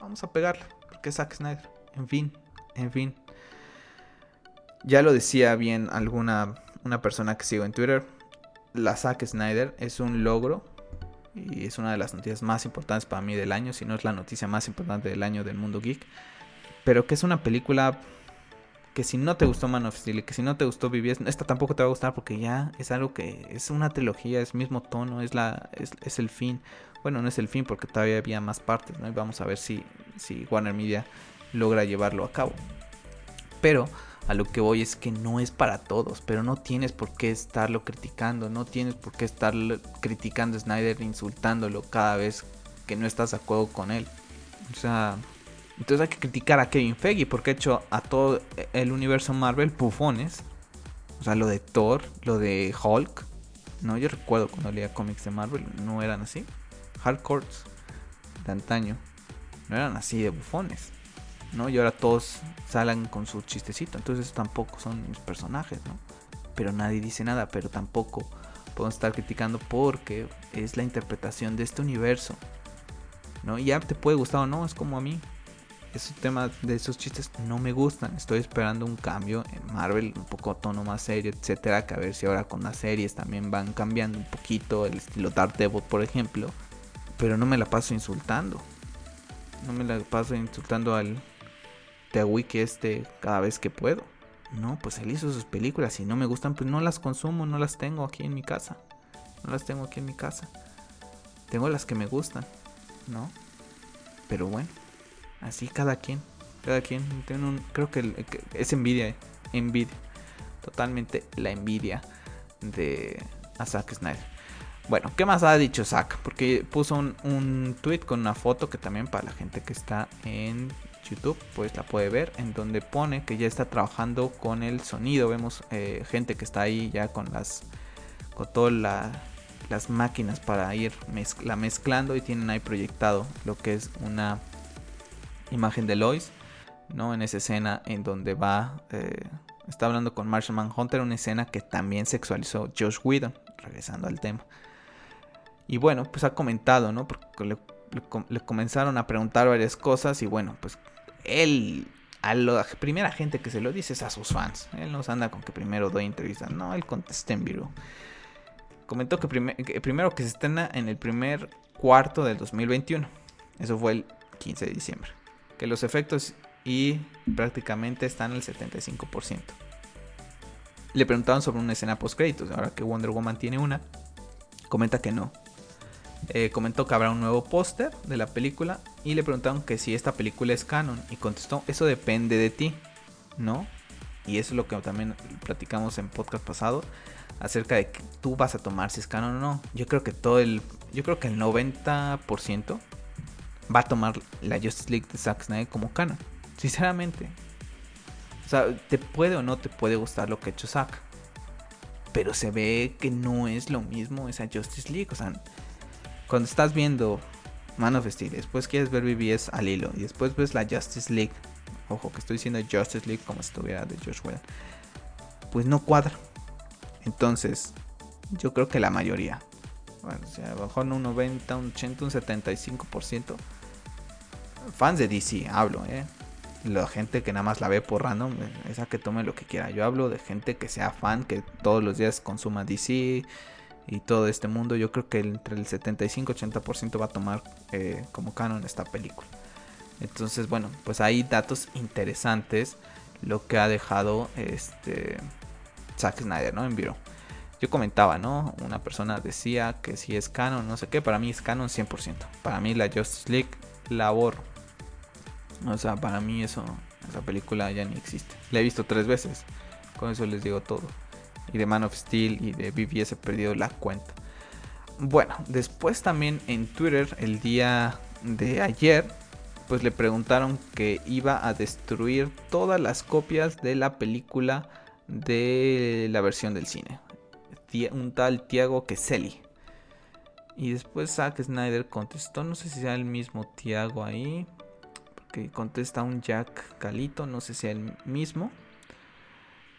[0.04, 0.66] Vamos a pegarle
[1.02, 1.66] que Zack Snyder.
[1.96, 2.30] En fin,
[2.74, 3.14] en fin.
[4.84, 8.04] Ya lo decía bien alguna una persona que sigo en Twitter.
[8.74, 10.62] La Zack Snyder es un logro
[11.34, 14.04] y es una de las noticias más importantes para mí del año, si no es
[14.04, 16.04] la noticia más importante del año del mundo geek.
[16.84, 17.98] Pero que es una película
[18.94, 21.44] que si no te gustó Man of Steel, que si no te gustó Vivir, esta
[21.44, 24.80] tampoco te va a gustar porque ya es algo que es una trilogía, es mismo
[24.80, 26.60] tono, es la es, es el fin.
[27.02, 29.08] Bueno, no es el fin porque todavía había más partes, ¿no?
[29.08, 29.84] Y vamos a ver si,
[30.16, 31.04] si Warner Media
[31.52, 32.52] logra llevarlo a cabo.
[33.60, 33.88] Pero
[34.28, 37.30] a lo que voy es que no es para todos, pero no tienes por qué
[37.30, 39.54] estarlo criticando, no tienes por qué estar
[40.00, 42.44] criticando a Snyder, insultándolo cada vez
[42.86, 44.06] que no estás de acuerdo con él.
[44.72, 45.16] O sea,
[45.78, 48.40] entonces hay que criticar a Kevin Feige porque ha hecho a todo
[48.72, 50.42] el universo Marvel pufones.
[51.20, 53.24] O sea, lo de Thor, lo de Hulk.
[53.82, 56.44] No, yo recuerdo cuando leía cómics de Marvel, no eran así
[57.04, 57.64] hardcores
[58.46, 58.96] de antaño
[59.68, 60.90] no eran así de bufones,
[61.52, 61.68] ¿no?
[61.68, 65.98] Y ahora todos salen con su chistecito, entonces tampoco son mis personajes, ¿no?
[66.54, 68.28] Pero nadie dice nada, pero tampoco
[68.74, 72.36] podemos estar criticando porque es la interpretación de este universo,
[73.42, 73.58] ¿no?
[73.58, 75.18] Y ya te puede gustar o no, es como a mí.
[75.94, 78.14] Esos temas de esos chistes no me gustan.
[78.16, 81.86] Estoy esperando un cambio en Marvel, un poco tono más serio, etcétera.
[81.86, 84.86] Que a ver si ahora con las series también van cambiando un poquito.
[84.86, 86.50] El estilo Daredevil, por ejemplo
[87.16, 88.60] pero no me la paso insultando.
[89.66, 91.22] No me la paso insultando al
[92.14, 94.04] Wiki este cada vez que puedo.
[94.52, 97.58] No, pues él hizo sus películas y no me gustan, pues no las consumo, no
[97.58, 98.76] las tengo aquí en mi casa.
[99.42, 100.48] No las tengo aquí en mi casa.
[101.50, 102.44] Tengo las que me gustan,
[103.06, 103.30] ¿no?
[104.28, 104.68] Pero bueno,
[105.44, 106.20] así cada quien,
[106.64, 107.04] cada quien.
[107.72, 109.14] creo que es envidia,
[109.52, 109.94] envidia.
[110.62, 112.00] Totalmente la envidia
[112.60, 113.22] de
[113.58, 114.34] a Zack Snyder.
[114.88, 116.18] Bueno, ¿qué más ha dicho Zack?
[116.18, 120.70] Porque puso un, tweet con una foto que también para la gente que está en
[121.08, 125.28] YouTube pues la puede ver en donde pone que ya está trabajando con el sonido.
[125.28, 127.62] Vemos eh, gente que está ahí ya con las
[128.34, 128.72] con todas
[129.70, 130.92] las máquinas para ir
[131.42, 134.40] la mezclando y tienen ahí proyectado lo que es una
[135.54, 136.30] imagen de Lois,
[136.88, 137.14] ¿no?
[137.14, 139.28] En esa escena en donde va eh,
[139.68, 144.44] está hablando con Marshall Manhunter, una escena que también sexualizó Josh Whedon, regresando al tema.
[145.66, 147.08] Y bueno, pues ha comentado, ¿no?
[147.08, 147.56] Porque le,
[148.44, 150.78] comenzaron a preguntar varias cosas y bueno, pues
[151.24, 151.86] él,
[152.22, 154.68] a la primera gente que se lo dice es a sus fans.
[154.76, 156.50] Él nos anda con que primero doy entrevistas.
[156.50, 157.70] No, él contesta en vivo.
[158.86, 163.08] Comentó que, que primero que se estrena en el primer cuarto del 2021.
[163.58, 164.04] Eso fue el
[164.38, 165.10] 15 de diciembre.
[165.58, 167.00] Que los efectos y
[167.36, 169.40] prácticamente están al 75%.
[170.94, 173.80] Le preguntaron sobre una escena post créditos, ahora que Wonder Woman tiene una,
[174.68, 175.32] comenta que no.
[176.30, 179.94] Eh, comentó que habrá un nuevo póster de la película y le preguntaron que si
[179.94, 182.74] esta película es canon y contestó, eso depende de ti,
[183.36, 183.66] ¿no?
[184.26, 185.14] Y eso es lo que también
[185.44, 186.82] platicamos en podcast pasado
[187.40, 189.60] acerca de que tú vas a tomar si es canon o no.
[189.74, 190.62] Yo creo que todo el
[190.92, 192.78] yo creo que el 90%
[193.74, 196.18] va a tomar la Justice League de Zack Snyder como canon.
[196.56, 197.28] Sinceramente.
[198.44, 201.00] O sea, te puede o no te puede gustar lo que ha hecho Zack.
[202.12, 205.08] Pero se ve que no es lo mismo esa Justice League.
[205.10, 205.32] O sea,
[206.28, 207.20] cuando estás viendo
[207.76, 209.90] Man of Steel, después quieres ver BBS al hilo.
[209.96, 211.32] Y después ves la Justice League.
[211.88, 214.40] Ojo, que estoy diciendo Justice League como si estuviera de Josh Whedon.
[215.50, 216.12] Pues no cuadra.
[217.04, 217.72] Entonces,
[218.30, 219.40] yo creo que la mayoría.
[220.02, 223.36] Bueno, o sea, a un 90, un 80, un 75%.
[224.72, 226.04] Fans de DC, hablo, ¿eh?
[226.64, 228.34] la gente que nada más la ve por random,
[228.68, 229.70] esa que tome lo que quiera.
[229.70, 233.22] Yo hablo de gente que sea fan, que todos los días consuma DC
[233.86, 234.74] y todo este mundo.
[234.74, 239.28] Yo creo que entre el 75-80% va a tomar eh, como canon esta película.
[240.00, 242.76] Entonces, bueno, pues hay datos interesantes
[243.22, 245.18] lo que ha dejado este
[245.98, 246.64] Zack Snyder, ¿no?
[246.64, 246.96] En Viro.
[247.60, 248.54] Yo comentaba, ¿no?
[248.62, 252.14] Una persona decía que si es canon, no sé qué, para mí es canon 100%.
[252.42, 253.50] Para mí la Justice League
[253.88, 254.53] la aborro
[255.66, 256.64] o sea, para mí eso,
[257.08, 258.34] esa película ya ni existe.
[258.50, 259.44] La he visto tres veces.
[259.98, 260.82] Con eso les digo todo.
[261.52, 264.12] Y de Man of Steel y de BBS he perdido la cuenta.
[264.98, 269.06] Bueno, después también en Twitter el día de ayer,
[269.68, 274.68] pues le preguntaron que iba a destruir todas las copias de la película
[275.08, 277.00] de la versión del cine.
[277.90, 279.40] Un tal Tiago Keseli.
[280.56, 284.46] Y después Zack Snyder contestó, no sé si sea el mismo Tiago ahí
[285.34, 288.52] que contesta un Jack Calito, no sé si el mismo.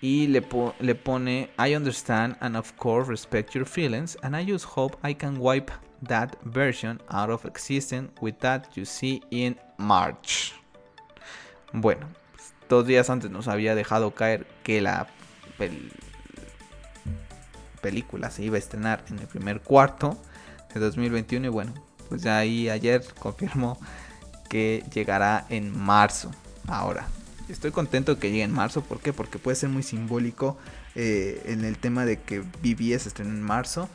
[0.02, 0.46] Y le,
[0.82, 5.16] le pone, I understand and of course respect your feelings, and I just hope I
[5.16, 5.72] can wipe
[6.04, 10.54] that version out of existence with that you see in March.
[11.72, 12.06] Bueno,
[12.68, 15.08] dos días antes nos había dejado caer que la
[17.82, 20.18] película se iba a estrenar en el primer cuarto
[20.74, 21.74] de 2021 y bueno,
[22.10, 23.80] pues ya ahí ayer confirmó
[24.50, 26.32] que llegará en marzo.
[26.68, 27.08] Ahora,
[27.50, 28.84] estoy contento que llegue en marzo.
[28.84, 29.14] ¿Por qué?
[29.14, 30.58] Porque puede ser muy simbólico
[30.96, 33.90] eh, en el tema de que BBS estrena en marzo.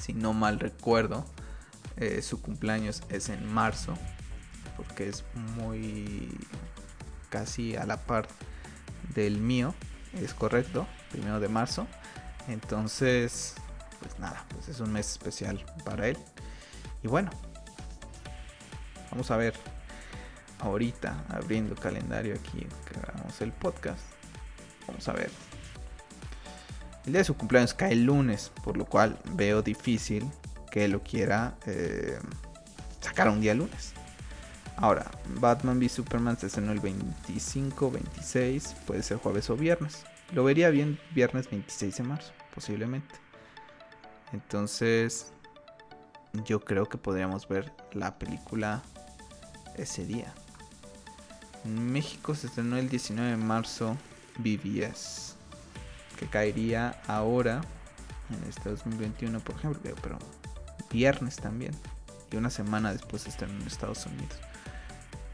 [0.00, 1.24] Si no mal recuerdo,
[1.96, 3.94] eh, su cumpleaños es en marzo.
[4.76, 5.24] Porque es
[5.56, 6.36] muy
[7.30, 8.28] casi a la par
[9.14, 9.74] del mío.
[10.20, 11.86] Es correcto, primero de marzo.
[12.48, 13.54] Entonces,
[14.00, 16.18] pues nada, pues es un mes especial para él.
[17.02, 17.30] Y bueno,
[19.14, 19.54] Vamos a ver
[20.58, 24.00] ahorita abriendo calendario aquí que hagamos el podcast.
[24.88, 25.30] Vamos a ver.
[27.06, 30.28] El día de su cumpleaños cae el lunes, por lo cual veo difícil
[30.72, 32.18] que lo quiera eh,
[33.00, 33.92] sacar un día lunes.
[34.76, 40.04] Ahora, Batman v Superman se estrenó el 25, 26, puede ser jueves o viernes.
[40.32, 43.14] Lo vería bien viernes 26 de marzo, posiblemente.
[44.32, 45.32] Entonces,
[46.44, 48.82] yo creo que podríamos ver la película
[49.76, 50.32] ese día.
[51.64, 53.96] En México se estrenó el 19 de marzo
[54.38, 55.36] BBS,
[56.18, 57.62] que caería ahora
[58.30, 60.18] en este 2021, por ejemplo, pero
[60.90, 61.74] viernes también.
[62.30, 64.38] Y una semana después se estrenó en Estados Unidos.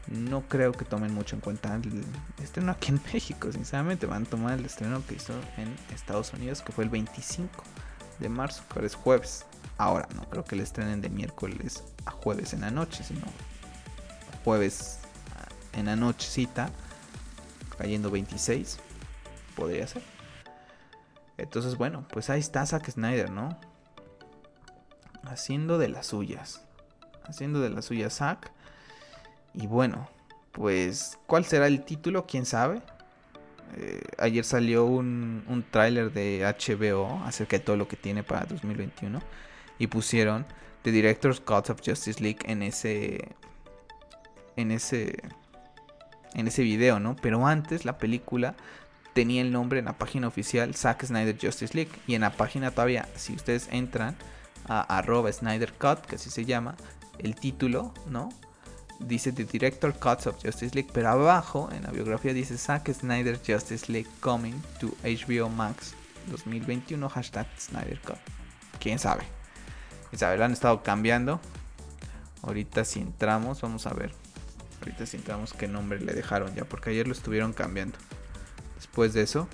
[0.07, 2.03] No creo que tomen mucho en cuenta el
[2.41, 4.05] estreno aquí en México, sinceramente.
[4.05, 7.63] Van a tomar el estreno que hizo en Estados Unidos, que fue el 25
[8.19, 9.45] de marzo, que ahora es jueves.
[9.77, 13.25] Ahora, no creo que le estrenen de miércoles a jueves en la noche, sino
[14.43, 14.99] jueves
[15.73, 16.69] en la nochecita,
[17.77, 18.79] cayendo 26,
[19.55, 20.03] podría ser.
[21.37, 23.57] Entonces, bueno, pues ahí está Zack Snyder, ¿no?
[25.23, 26.63] Haciendo de las suyas.
[27.23, 28.51] Haciendo de las suyas Zack.
[29.53, 30.07] Y bueno,
[30.51, 32.25] pues, ¿cuál será el título?
[32.27, 32.81] ¿Quién sabe?
[33.77, 38.45] Eh, ayer salió un, un tráiler de HBO acerca de todo lo que tiene para
[38.45, 39.19] 2021.
[39.79, 40.45] Y pusieron
[40.83, 43.35] The Director's Cut of Justice League en ese
[44.55, 45.21] en ese
[46.33, 47.15] en ese video, ¿no?
[47.15, 48.55] Pero antes la película
[49.13, 52.71] tenía el nombre en la página oficial Zack Snyder Justice League y en la página
[52.71, 54.15] todavía, si ustedes entran
[54.67, 56.75] a arroba Snyder Cut, que así se llama,
[57.19, 58.29] el título, ¿no?
[58.99, 63.39] Dice The Director Cuts of Justice League, pero abajo en la biografía dice Zack Snyder
[63.45, 65.95] Justice League Coming to HBO Max
[66.27, 68.17] 2021 hashtag Snyder Cut.
[68.79, 69.23] ¿Quién sabe?
[70.09, 70.37] ¿Quién sabe?
[70.37, 71.41] Lo han estado cambiando.
[72.43, 74.20] Ahorita si entramos, vamos a ver.
[74.81, 77.97] Ahorita si entramos qué nombre le dejaron ya, porque ayer lo estuvieron cambiando.
[78.75, 79.47] Después de eso,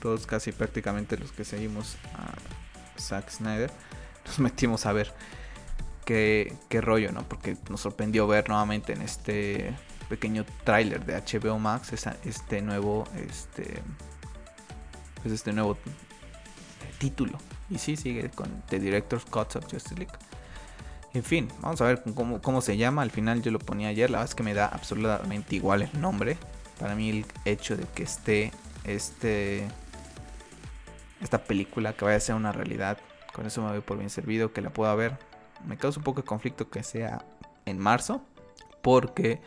[0.00, 3.70] todos casi prácticamente los que seguimos a Zack Snyder,
[4.26, 5.12] nos metimos a ver
[6.04, 7.26] qué, rollo, ¿no?
[7.28, 9.74] Porque nos sorprendió ver nuevamente en este
[10.08, 11.92] pequeño tráiler de HBO Max
[12.24, 13.82] este nuevo, este,
[15.22, 15.78] pues este nuevo
[16.98, 17.38] título.
[17.70, 20.12] Y sí, sigue con The Director's Cuts of Justice League.
[21.14, 22.02] En fin, vamos a ver
[22.42, 23.02] cómo, se llama.
[23.02, 24.10] Al final yo lo ponía ayer.
[24.10, 26.38] La verdad es que me da absolutamente igual el nombre.
[26.80, 28.50] Para mí el hecho de que esté
[28.84, 29.68] este
[31.20, 32.98] esta película que vaya a ser una realidad.
[33.32, 35.18] Con eso me voy por bien servido, que la pueda ver.
[35.66, 37.24] Me causa un poco de conflicto que sea
[37.66, 38.22] en marzo,
[38.80, 39.40] porque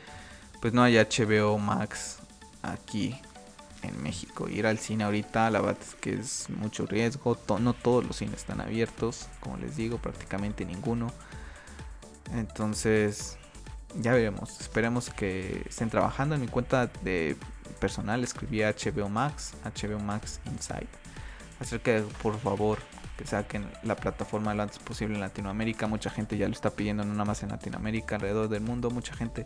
[0.62, 2.20] pues no hay HBO Max
[2.62, 3.20] aquí
[3.82, 4.48] en México.
[4.48, 7.38] Ir al cine ahorita, la verdad es que es mucho riesgo.
[7.60, 11.12] no todos los cines están abiertos, como les digo, prácticamente ninguno.
[12.34, 13.38] Entonces,
[14.00, 14.60] ya veremos.
[14.60, 16.36] Esperemos que estén trabajando.
[16.36, 17.38] En mi cuenta de
[17.80, 20.88] personal escribí HBO Max, HBO Max Inside
[21.60, 22.80] acerca de por favor
[23.18, 25.88] que saquen la plataforma lo antes posible en Latinoamérica.
[25.88, 28.90] Mucha gente ya lo está pidiendo, no nada más en Latinoamérica, alrededor del mundo.
[28.90, 29.46] Mucha gente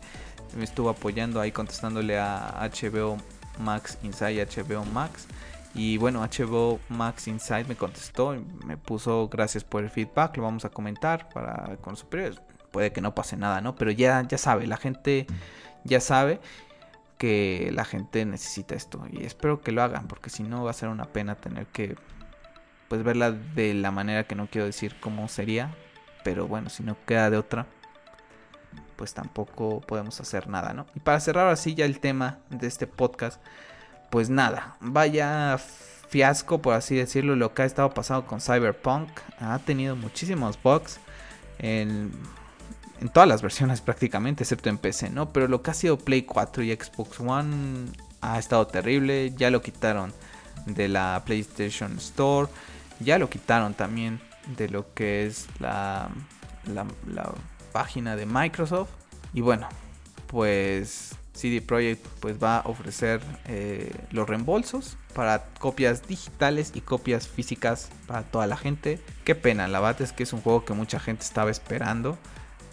[0.58, 3.18] me estuvo apoyando ahí contestándole a HBO
[3.60, 5.28] Max Inside, HBO Max.
[5.76, 10.66] Y bueno, HBO Max Inside me contestó, me puso gracias por el feedback, lo vamos
[10.66, 12.42] a comentar para con los superiores.
[12.72, 13.76] Puede que no pase nada, ¿no?
[13.76, 15.28] Pero ya, ya sabe, la gente
[15.84, 16.40] ya sabe
[17.18, 20.74] que la gente necesita esto y espero que lo hagan porque si no va a
[20.74, 21.98] ser una pena tener que
[22.88, 25.76] pues verla de la manera que no quiero decir cómo sería,
[26.24, 27.68] pero bueno, si no queda de otra,
[28.96, 30.88] pues tampoco podemos hacer nada, ¿no?
[30.96, 33.42] Y para cerrar así ya el tema de este podcast,
[34.10, 35.58] pues nada, vaya
[36.10, 39.10] fiasco por así decirlo lo que ha estado pasando con Cyberpunk,
[39.40, 41.00] ha tenido muchísimos bugs
[41.60, 42.12] en
[43.00, 45.32] en todas las versiones prácticamente, excepto en PC, ¿no?
[45.32, 47.88] Pero lo que ha sido Play 4 y Xbox One
[48.22, 49.34] ha estado terrible.
[49.36, 50.14] Ya lo quitaron
[50.66, 52.50] de la PlayStation Store.
[53.00, 54.20] Ya lo quitaron también
[54.58, 56.10] de lo que es la,
[56.66, 56.86] la,
[57.72, 58.90] página de Microsoft.
[59.34, 59.70] Y bueno,
[60.28, 67.28] pues CD Projekt pues va a ofrecer eh, los reembolsos para copias digitales y copias
[67.28, 69.00] físicas para toda la gente.
[69.24, 72.18] Qué pena, la verdad es que es un juego que mucha gente estaba esperando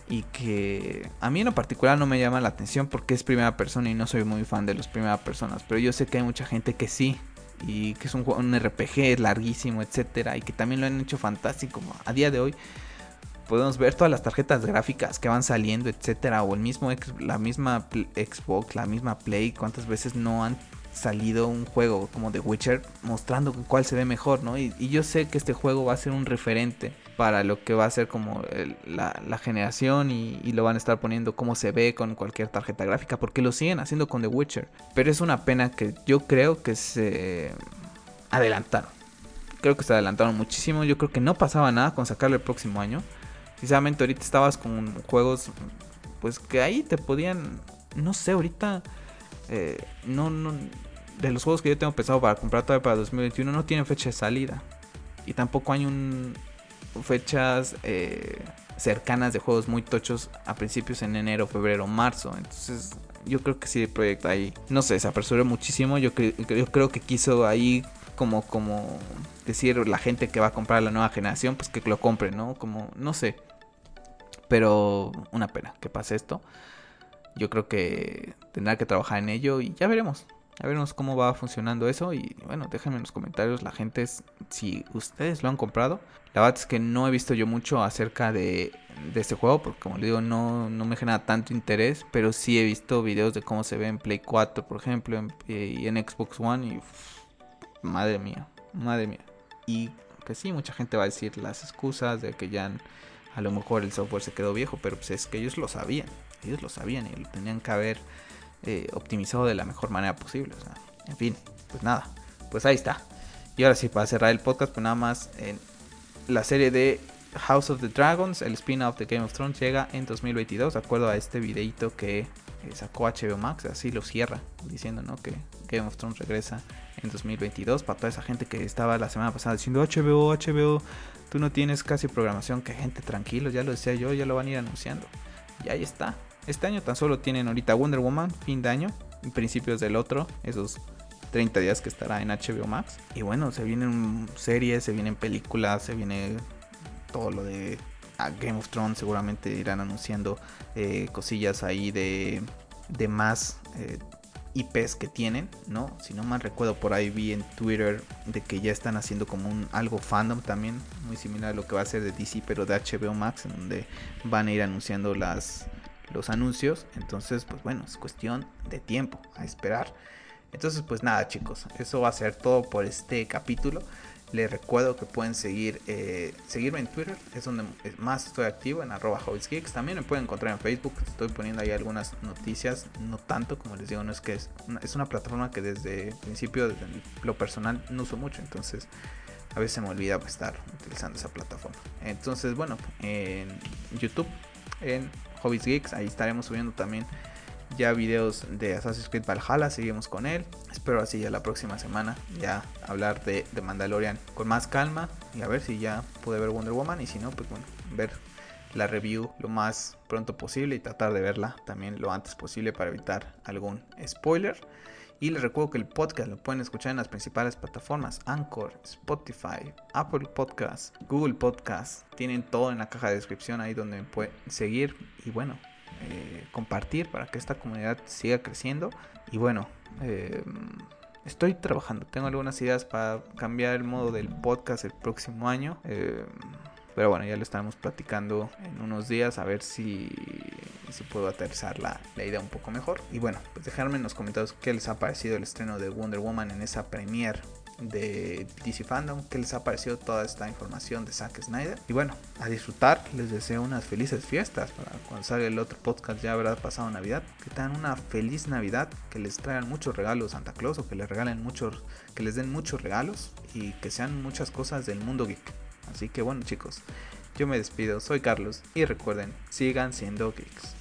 [0.08, 3.56] y que a mí en lo particular no me llama la atención porque es primera
[3.56, 6.24] persona y no soy muy fan de los primeras personas, pero yo sé que hay
[6.24, 7.18] mucha gente que sí
[7.66, 11.80] y que es un, un RPG larguísimo, etcétera, y que también lo han hecho fantástico.
[12.04, 12.54] A día de hoy
[13.48, 17.88] podemos ver todas las tarjetas gráficas que van saliendo, etcétera, o el mismo la misma
[18.14, 20.56] Xbox, la misma Play, cuántas veces no han
[20.92, 24.56] salido un juego como The Witcher mostrando cuál se ve mejor, ¿no?
[24.56, 27.86] Y yo sé que este juego va a ser un referente para lo que va
[27.86, 28.42] a ser como
[28.86, 33.16] la, generación y, lo van a estar poniendo como se ve con cualquier tarjeta gráfica
[33.16, 34.68] porque lo siguen haciendo con The Witcher.
[34.94, 37.52] Pero es una pena que yo creo que se
[38.30, 38.90] adelantaron.
[39.60, 40.84] Creo que se adelantaron muchísimo.
[40.84, 43.02] Yo creo que no pasaba nada con sacarlo el próximo año.
[43.58, 45.50] Sinceramente ahorita estabas con juegos
[46.20, 47.60] pues que ahí te podían,
[47.94, 48.82] no sé, ahorita
[49.48, 50.54] eh, no, no,
[51.20, 54.10] de los juegos que yo tengo pensado para comprar todavía para 2021 no tienen fecha
[54.10, 54.62] de salida.
[55.24, 56.34] Y tampoco hay un,
[57.02, 58.42] fechas eh,
[58.76, 62.34] cercanas de juegos muy tochos a principios en enero, febrero, marzo.
[62.36, 62.90] Entonces
[63.24, 65.98] yo creo que sí el proyecto ahí, no sé, se apresuró muchísimo.
[65.98, 67.84] Yo, yo creo que quiso ahí
[68.14, 68.98] como, como
[69.44, 72.54] decir la gente que va a comprar la nueva generación, pues que lo compre, ¿no?
[72.54, 73.36] Como, no sé.
[74.48, 76.40] Pero una pena que pase esto.
[77.36, 80.26] Yo creo que tendrá que trabajar en ello y ya veremos.
[80.60, 82.12] Ya veremos cómo va funcionando eso.
[82.12, 84.06] Y bueno, déjenme en los comentarios la gente
[84.48, 86.00] si ustedes lo han comprado.
[86.36, 88.70] La verdad es que no he visto yo mucho acerca de,
[89.14, 92.62] este juego, porque como le digo, no, no, me genera tanto interés, pero sí he
[92.62, 96.66] visto videos de cómo se ve en Play 4, por ejemplo, y en Xbox One,
[96.66, 96.80] y
[97.80, 99.24] madre mía, madre mía.
[99.66, 99.88] Y
[100.26, 102.70] que sí, mucha gente va a decir las excusas de que ya
[103.34, 106.08] a lo mejor el software se quedó viejo, pero pues es que ellos lo sabían,
[106.44, 107.98] ellos lo sabían y lo tenían que haber
[108.62, 110.54] eh, optimizado de la mejor manera posible.
[111.06, 111.34] en fin,
[111.70, 112.10] pues nada,
[112.50, 113.00] pues ahí está.
[113.56, 115.30] Y ahora sí, para cerrar el podcast, pues nada más...
[116.28, 117.00] la serie de
[117.34, 121.08] House of the Dragons, el spin-off de Game of Thrones, llega en 2022, de acuerdo
[121.08, 122.26] a este videito que
[122.74, 125.16] sacó HBO Max, así lo cierra, diciendo ¿no?
[125.16, 125.34] que
[125.68, 126.60] Game of Thrones regresa
[127.02, 127.82] en 2022.
[127.82, 130.82] Para toda esa gente que estaba la semana pasada diciendo HBO, HBO,
[131.30, 134.46] tú no tienes casi programación, que gente tranquilo, ya lo decía yo, ya lo van
[134.46, 135.06] a ir anunciando.
[135.64, 136.14] Y ahí está.
[136.46, 138.88] Este año tan solo tienen ahorita Wonder Woman, fin de año,
[139.34, 140.78] principios del otro, esos
[141.30, 142.98] 30 días que estará en HBO Max.
[143.14, 146.36] Y bueno, se vienen series, se vienen películas, se viene
[147.12, 147.78] todo lo de
[148.40, 148.98] Game of Thrones.
[148.98, 150.38] Seguramente irán anunciando
[150.74, 152.42] eh, cosillas ahí de,
[152.88, 153.98] de más eh,
[154.56, 155.94] IPs que tienen, ¿no?
[156.00, 159.50] Si no mal recuerdo, por ahí vi en Twitter de que ya están haciendo como
[159.50, 162.64] un algo fandom también, muy similar a lo que va a ser de DC, pero
[162.64, 163.86] de HBO Max, en donde
[164.24, 165.66] van a ir anunciando las,
[166.14, 166.86] los anuncios.
[166.96, 169.92] Entonces, pues bueno, es cuestión de tiempo a esperar.
[170.56, 173.82] Entonces, pues nada, chicos, eso va a ser todo por este capítulo.
[174.32, 177.64] Les recuerdo que pueden seguir eh, seguirme en Twitter, es donde
[177.98, 179.74] más estoy activo, en arroba Geeks.
[179.74, 183.90] También me pueden encontrar en Facebook, estoy poniendo ahí algunas noticias, no tanto como les
[183.90, 186.86] digo, no es que es una, es una plataforma que desde el principio, desde
[187.22, 188.88] lo personal, no uso mucho, entonces
[189.54, 191.76] a veces me olvida pues, estar utilizando esa plataforma.
[192.02, 193.48] Entonces, bueno, en
[194.00, 194.26] YouTube,
[194.80, 195.10] en
[195.42, 197.04] Hobbies Geeks, ahí estaremos subiendo también
[197.76, 200.44] ya videos de Assassin's Creed Valhalla, seguimos con él.
[200.72, 205.48] Espero así ya la próxima semana ya hablar de, Mandalorian con más calma y a
[205.48, 208.10] ver si ya pude ver Wonder Woman y si no, pues bueno, ver
[208.74, 212.90] la review lo más pronto posible y tratar de verla también lo antes posible para
[212.90, 214.60] evitar algún spoiler.
[215.18, 219.72] Y les recuerdo que el podcast lo pueden escuchar en las principales plataformas: Anchor, Spotify,
[219.94, 222.04] Apple Podcasts, Google Podcasts.
[222.16, 224.94] Tienen todo en la caja de descripción ahí donde me pueden seguir.
[225.24, 225.58] Y bueno,
[226.02, 228.90] eh, compartir para que esta comunidad siga creciendo.
[229.30, 229.68] Y bueno,
[230.02, 230.42] eh,
[231.24, 232.06] estoy trabajando.
[232.06, 235.78] Tengo algunas ideas para cambiar el modo del podcast el próximo año.
[235.84, 236.24] Eh,
[236.94, 240.10] pero bueno, ya lo estaremos platicando en unos días a ver si,
[240.90, 243.02] si puedo aterrizar la, la, idea un poco mejor.
[243.12, 246.20] Y bueno, pues dejarme en los comentarios qué les ha parecido el estreno de Wonder
[246.20, 247.40] Woman en esa premiere
[247.80, 251.78] de DC Fandom, qué les ha parecido toda esta información de Zack Snyder.
[251.88, 256.22] Y bueno, a disfrutar, les deseo unas felices fiestas para cuando salga el otro podcast
[256.22, 257.22] ya habrá pasado Navidad.
[257.44, 261.08] Que tengan una feliz Navidad, que les traigan muchos regalos Santa Claus o que les
[261.08, 261.82] regalen muchos,
[262.14, 265.52] que les den muchos regalos y que sean muchas cosas del mundo geek.
[265.92, 266.82] Así que bueno chicos,
[267.36, 270.74] yo me despido, soy Carlos y recuerden, sigan siendo geeks.